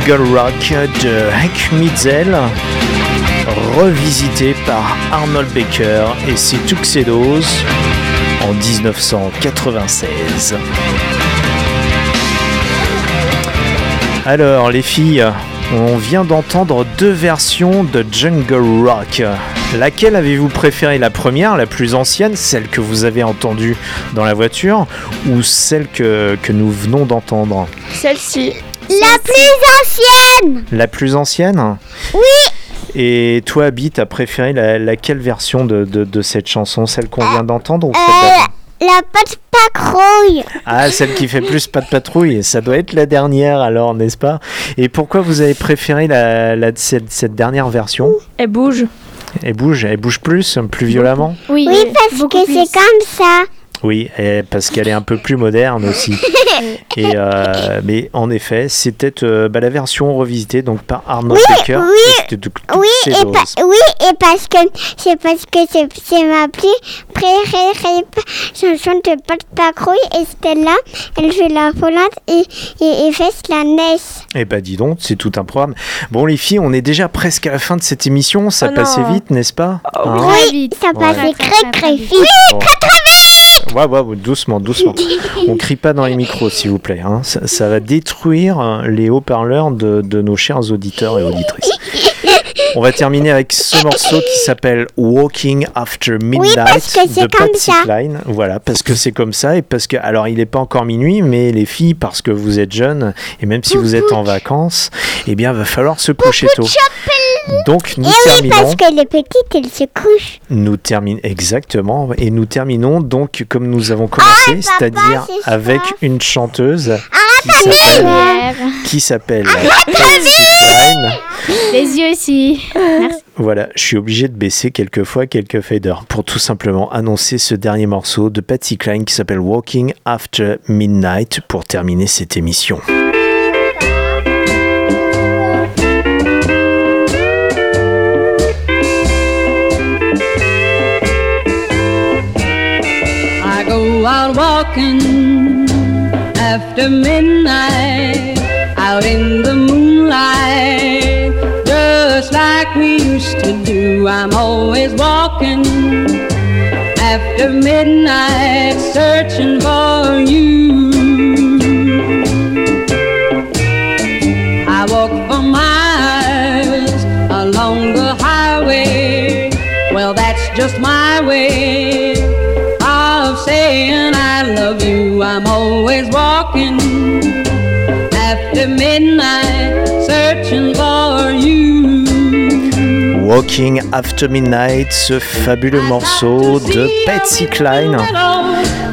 De 0.10 1.30
Hank 1.30 1.72
Mitzel, 1.74 2.36
revisité 3.78 4.56
par 4.66 4.98
Arnold 5.12 5.48
Baker 5.54 6.06
et 6.28 6.36
ses 6.36 6.58
Tuxedos 6.58 7.44
en 8.42 8.54
1996. 8.54 10.56
Alors 14.26 14.72
les 14.72 14.82
filles, 14.82 15.24
on 15.76 15.98
vient 15.98 16.24
d'entendre 16.24 16.88
deux 16.98 17.12
versions 17.12 17.84
de 17.84 18.04
Jungle 18.12 18.64
Rock. 18.84 19.22
Laquelle 19.78 20.16
avez-vous 20.16 20.50
préféré 20.50 20.98
La 20.98 21.12
première, 21.12 21.56
la 21.56 21.68
plus 21.68 21.94
ancienne, 21.94 22.36
celle 22.36 22.68
que 22.68 22.82
vous 22.82 23.04
avez 23.04 23.22
entendue 23.22 23.78
dans 24.16 24.26
la 24.26 24.34
voiture, 24.34 24.88
ou 25.28 25.44
celle 25.44 25.88
que, 25.88 26.36
que 26.42 26.52
nous 26.52 26.72
venons 26.72 27.06
d'entendre? 27.06 27.68
Celle-ci. 27.92 28.54
La 28.90 29.20
plus 29.24 30.44
ancienne. 30.44 30.64
La 30.72 30.88
plus 30.88 31.16
ancienne 31.16 31.78
Oui. 32.14 32.22
Et 32.96 33.44
toi, 33.46 33.66
Abby, 33.66 33.92
t'as 33.92 34.06
préféré 34.08 34.52
la, 34.54 34.80
laquelle 34.80 35.20
version 35.20 35.64
de, 35.66 35.86
de- 35.86 36.04
de 36.06 36.22
cette 36.22 36.48
chanson? 36.48 36.86
Celle 36.88 37.08
qu'on 37.08 37.22
vient 37.30 37.44
d'entendre 37.44 37.88
ou 37.88 37.92
Euh, 37.92 38.86
La 38.86 39.02
patte 39.14 39.38
patrouille. 39.52 40.44
Ah, 40.66 40.90
celle 40.90 41.14
qui 41.14 41.28
fait 41.28 41.42
plus 41.42 41.68
pas 41.68 41.82
de 41.82 41.88
patrouille, 41.88 42.44
ça 42.44 42.62
doit 42.62 42.78
être 42.78 42.94
la 42.94 43.06
dernière 43.06 43.60
alors, 43.62 43.94
n'est-ce 43.94 44.18
pas? 44.18 44.40
Et 44.78 44.90
pourquoi 44.90 45.22
vous 45.22 45.42
avez 45.42 45.54
préféré 45.54 46.08
la, 46.08 46.56
la- 46.56 46.72
cette, 46.76 47.12
cette 47.12 47.36
dernière 47.36 47.70
version? 47.70 48.12
Elle 48.38 48.48
bouge. 48.48 48.86
Elle 49.44 49.54
bouge, 49.54 49.86
elle 49.86 49.98
bouge 49.98 50.20
plus, 50.20 50.58
plus 50.72 50.88
violemment? 50.88 51.36
Oui, 51.50 51.68
parce 51.94 52.24
que 52.24 52.38
c'est 52.48 52.74
comme 52.74 53.02
ça. 53.06 53.44
Oui, 53.84 54.10
et 54.18 54.44
parce 54.44 54.70
qu'elle 54.70 54.88
est 54.88 54.92
un 54.94 55.02
peu 55.02 55.18
plus 55.18 55.36
moderne 55.38 55.86
aussi. 55.88 56.14
Et 56.98 57.16
euh, 57.16 57.80
mais 57.86 58.10
en 58.12 58.30
effet, 58.30 58.68
c'était 58.68 59.14
euh, 59.24 59.48
bah, 59.48 59.62
la 59.62 59.70
version 59.70 60.14
revisitée 60.18 60.62
donc 60.62 60.82
par 60.82 61.04
Arnold 61.08 61.40
Oui, 61.40 61.56
Baker. 61.58 61.78
oui, 61.78 62.38
Oui, 62.76 62.88
et, 63.06 63.12
Tuxedos. 63.12 63.32
pa- 63.32 63.64
oui, 63.64 63.78
et 64.10 64.14
parce 64.20 64.48
que 64.50 64.58
c'est 64.98 65.18
parce 65.18 65.46
que 65.46 65.60
c'est 65.72 65.88
c'est 66.04 66.24
ma 66.26 66.50
plus 66.50 66.68
préférée 67.14 68.04
chanson 68.54 68.96
de 69.06 69.16
Pat 69.26 69.40
Patrouille 69.56 69.98
et 70.20 70.26
Stella, 70.26 70.76
elle 71.18 71.32
fait 71.32 71.48
la 71.48 71.72
volante 71.72 72.12
et, 72.28 72.44
et, 72.84 73.08
et 73.08 73.12
fait 73.14 73.32
la 73.50 73.64
neige. 73.64 74.02
Eh 74.36 74.44
bah 74.44 74.60
dis 74.60 74.76
donc, 74.76 74.98
c'est 75.00 75.16
tout 75.16 75.32
un 75.38 75.46
programme. 75.46 75.76
Bon 76.12 76.26
les 76.26 76.36
filles, 76.38 76.60
on 76.60 76.74
est 76.74 76.82
déjà 76.82 77.08
presque 77.08 77.48
à 77.48 77.52
la 77.52 77.60
fin 77.60 77.78
de 77.78 77.84
cette 77.84 78.06
émission, 78.06 78.50
ça 78.50 78.68
Oh 78.70 78.76
passait 78.76 79.02
non. 79.02 79.14
vite, 79.14 79.30
n'est-ce 79.32 79.54
pas? 79.54 79.80
Hein? 79.96 80.28
oui, 80.52 80.70
ça 80.82 80.88
Ouais. 80.90 81.14
passait 81.14 81.34
très 81.38 81.72
très 81.72 81.96
vite. 81.96 82.10
Bon. 82.52 82.58
Ouais, 82.58 82.66
ouais, 83.76 83.86
ouais, 83.86 84.16
doucement, 84.16 84.60
doucement. 84.60 84.96
On 85.48 85.56
crie 85.56 85.76
pas 85.76 85.94
dans 85.94 86.06
les 86.06 86.16
micros, 86.16 86.50
s'il 86.50 86.72
vous 86.72 86.80
plaît. 86.80 87.02
hein. 87.06 87.22
Ça, 87.24 87.48
ça 87.48 87.70
va 87.70 87.80
détruire 87.80 88.60
euh, 88.60 88.88
les 88.88 89.10
haut-parleurs 89.10 89.72
de, 89.72 90.02
de 90.04 90.22
nos 90.22 90.36
chers 90.36 90.72
auditeurs 90.72 91.20
et 91.20 91.24
auditrices. 91.24 91.70
On 92.76 92.82
va 92.82 92.92
terminer 92.92 93.32
avec 93.32 93.52
ce 93.52 93.84
morceau 93.84 94.18
qui 94.20 94.40
s'appelle 94.46 94.86
Walking 94.96 95.66
After 95.74 96.18
Midnight 96.22 96.56
parce 96.56 96.94
que 96.94 97.08
de 97.22 97.28
comme 97.36 97.48
Patsy 97.48 97.72
ça. 97.72 97.78
Cline. 97.84 98.20
Voilà, 98.26 98.60
parce 98.60 98.84
que 98.84 98.94
c'est 98.94 99.12
comme 99.12 99.34
ça 99.34 99.58
et 99.58 99.64
parce 99.64 99.88
que, 99.88 99.98
alors 99.98 100.28
il 100.28 100.38
n'est 100.38 100.46
pas 100.46 100.60
encore 100.60 100.86
minuit, 100.86 101.24
mais 101.24 101.52
les 101.52 101.66
filles, 101.66 101.96
parce 101.96 102.22
que 102.22 102.30
vous 102.30 102.60
êtes 102.60 102.72
jeunes 102.72 103.14
et 103.42 103.48
même 103.48 103.64
si 103.64 103.76
vous 103.76 103.96
êtes 103.96 104.12
en 104.12 104.22
vacances, 104.22 104.92
eh 105.28 105.34
bien, 105.36 105.52
va 105.52 105.66
falloir 105.66 106.00
se 106.00 106.12
coucher 106.12 106.48
tôt. 106.56 106.64
Donc 107.66 107.98
nous 107.98 108.06
et 108.06 108.08
oui, 108.08 108.14
terminons. 108.24 108.56
parce 108.56 108.76
que 108.76 108.96
les 108.96 109.06
petites, 109.06 109.56
elles 109.56 109.70
se 109.70 109.84
couchent. 109.86 110.40
Nous 110.50 110.78
terminons 110.78 111.20
exactement 111.24 112.10
et 112.18 112.32
nous 112.32 112.46
terminons 112.46 113.02
donc 113.02 113.46
comme 113.50 113.68
nous 113.68 113.92
avons 113.92 114.08
commencé, 114.08 114.62
c'est-à-dire 114.62 115.28
avec 115.46 115.82
une 116.02 116.22
chanteuse 116.22 116.94
qui 117.44 117.50
s'appelle 117.50 118.56
qui 118.86 119.00
s'appelle 119.00 119.46
Patsy 119.86 120.44
Cline. 120.60 121.12
Les 121.72 121.98
yeux 121.98 122.12
aussi. 122.12 122.62
Merci. 122.76 123.24
Voilà, 123.38 123.70
je 123.76 123.82
suis 123.82 123.98
obligé 123.98 124.28
de 124.28 124.36
baisser 124.36 124.72
quelques 124.72 125.04
fois 125.04 125.26
quelques 125.26 125.62
faders 125.62 126.04
pour 126.06 126.24
tout 126.26 126.40
simplement 126.40 126.92
annoncer 126.92 127.38
ce 127.38 127.56
dernier 127.56 127.86
morceau 127.86 128.30
de 128.30 128.42
Patsy 128.42 128.78
Cline 128.78 129.06
qui 129.06 129.14
s'appelle 129.14 129.40
Walking 129.40 129.94
After 130.04 130.56
Midnight 130.68 131.40
pour 131.48 131.64
terminer 131.64 132.08
cette 132.08 132.36
émission. 132.36 132.82
Out 144.12 144.36
walking 144.36 145.70
after 146.36 146.90
midnight, 146.90 148.40
out 148.76 149.06
in 149.06 149.44
the 149.44 149.56
moonlight, 149.56 151.32
just 151.64 152.34
like 152.34 152.74
we 152.76 153.04
used 153.04 153.38
to 153.44 153.64
do. 153.64 154.08
I'm 154.08 154.34
always 154.34 154.94
walking 154.96 155.64
after 156.98 157.52
midnight, 157.52 158.80
searching 158.80 159.62
for 159.62 160.20
you. 160.28 160.69
Walking 183.40 183.82
After 183.94 184.28
Midnight, 184.28 184.92
ce 184.92 185.18
fabuleux 185.18 185.82
morceau 185.84 186.60
de 186.60 186.90
Patsy 187.06 187.48
Cline. 187.48 187.96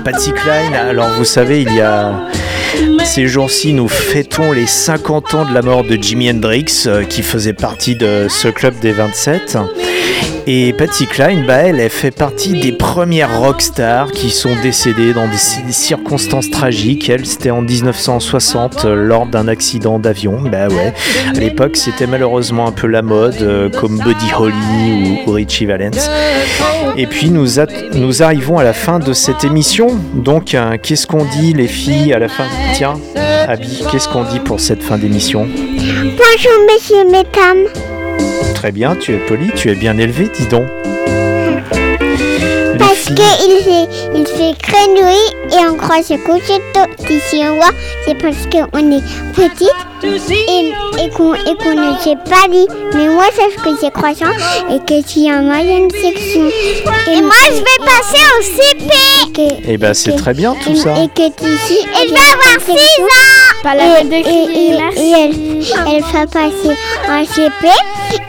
Patsy 0.04 0.30
Cline, 0.30 0.72
alors 0.72 1.08
vous 1.18 1.24
savez, 1.24 1.62
il 1.62 1.74
y 1.74 1.80
a 1.80 2.12
ces 3.04 3.26
jours-ci, 3.26 3.72
nous 3.72 3.88
fêtons 3.88 4.52
les 4.52 4.66
50 4.66 5.34
ans 5.34 5.44
de 5.46 5.52
la 5.52 5.62
mort 5.62 5.82
de 5.82 5.96
Jimi 6.00 6.30
Hendrix, 6.30 6.84
euh, 6.86 7.02
qui 7.02 7.24
faisait 7.24 7.54
partie 7.54 7.96
de 7.96 8.28
ce 8.28 8.46
club 8.46 8.78
des 8.78 8.92
27. 8.92 9.58
Et 10.48 10.72
Patsy 10.72 11.06
Cline, 11.08 11.44
bah, 11.44 11.56
elle, 11.64 11.90
fait 11.90 12.12
partie 12.12 12.60
des 12.60 12.70
premières 12.70 13.40
rockstars 13.40 14.12
qui 14.12 14.30
sont 14.30 14.54
décédées 14.62 15.12
dans 15.12 15.26
des 15.26 15.36
ci- 15.36 15.58
circonstances 15.70 16.50
tragiques. 16.50 17.08
Elle, 17.10 17.26
c'était 17.26 17.50
en 17.50 17.62
1960 17.62 18.84
euh, 18.84 18.94
lors 18.94 19.26
d'un 19.26 19.48
accident 19.48 19.98
d'avion. 19.98 20.40
Bah 20.42 20.68
ouais, 20.68 20.92
à 21.34 21.40
l'époque, 21.40 21.76
c'était 21.76 22.06
malheureusement 22.06 22.68
un 22.68 22.72
peu 22.72 22.86
la 22.86 23.02
mode, 23.02 23.42
euh, 23.42 23.68
comme 23.70 23.98
Buddy 23.98 24.32
Holly 24.38 25.18
ou, 25.26 25.32
Richie 25.32 25.66
Valens. 25.66 26.08
Et 26.96 27.06
puis 27.08 27.30
nous, 27.30 27.46
nous 27.94 28.22
arrivons 28.22 28.58
à 28.58 28.64
la 28.64 28.72
fin 28.72 29.00
de 29.00 29.12
cette 29.12 29.42
émission. 29.42 29.98
Donc, 30.14 30.56
qu'est-ce 30.82 31.08
qu'on 31.08 31.24
dit, 31.24 31.54
les 31.54 31.66
filles, 31.66 32.12
à 32.12 32.20
la 32.20 32.28
fin? 32.28 32.44
Tiens, 32.74 32.94
Abby, 33.48 33.82
qu'est-ce 33.90 34.08
qu'on 34.08 34.22
dit 34.22 34.38
pour 34.40 34.60
cette 34.60 34.82
fin 34.82 34.96
d'émission? 34.96 35.48
Bonjour, 35.48 36.52
messieurs, 36.68 37.04
mesdames. 37.10 37.66
Très 38.66 38.72
bien, 38.72 38.96
tu 38.96 39.14
es 39.14 39.18
poli, 39.18 39.52
tu 39.54 39.70
es 39.70 39.76
bien 39.76 39.96
élevé, 39.96 40.28
dis 40.36 40.46
donc. 40.48 40.66
Les 41.72 42.76
Parce 42.76 42.94
filles- 42.96 43.14
qu'il 43.14 43.62
fait, 43.62 43.88
il 44.12 44.26
fait 44.26 44.54
très 44.60 44.88
et 45.60 45.66
on 45.70 45.76
croit 45.76 46.02
se 46.02 46.14
coucher 46.14 46.60
tôt. 46.74 46.80
Si 47.28 47.36
on 47.44 47.56
voit, 47.56 47.70
c'est 48.06 48.14
parce 48.14 48.36
qu'on 48.46 48.92
est 48.92 49.02
petite 49.34 49.70
et, 50.04 50.72
et 51.02 51.10
qu'on 51.10 51.34
et 51.34 51.56
qu'on 51.56 51.74
ne 51.74 51.96
s'est 51.98 52.16
pas 52.28 52.46
dit. 52.50 52.66
Mais 52.94 53.08
moi, 53.08 53.24
sache 53.34 53.56
que 53.64 53.70
c'est 53.80 53.90
croissant 53.92 54.32
et 54.70 54.78
que 54.80 55.02
tu 55.02 55.20
es 55.20 55.32
en 55.32 55.42
moyenne 55.42 55.88
section. 55.90 56.48
Et, 57.12 57.20
moi, 57.22 57.32
je 57.48 57.56
vais 57.56 57.84
passer 57.84 58.22
au 58.38 58.42
CP. 58.42 58.94
Et 59.38 59.48
Eh 59.68 59.76
ben, 59.78 59.92
c'est 59.94 60.16
très 60.16 60.34
bien 60.34 60.54
tout 60.62 60.72
et, 60.72 60.76
ça. 60.76 60.94
Et 61.02 61.08
que 61.08 61.28
tu 61.36 61.44
ici, 61.48 61.78
elle 62.00 62.10
va 62.10 62.20
avoir 62.20 62.64
6 62.64 62.72
ans. 62.72 63.62
Pas 63.62 63.74
la 63.74 63.84
et, 63.84 63.94
peine 63.96 64.08
de 64.08 64.14
et- 64.14 64.22
crier, 64.22 64.66
et- 64.72 64.78
merci. 64.78 65.00
et 65.00 65.12
elle, 65.12 65.94
elle 65.94 66.02
va 66.02 66.26
passer 66.26 66.76
en 67.08 67.24
CP 67.24 67.68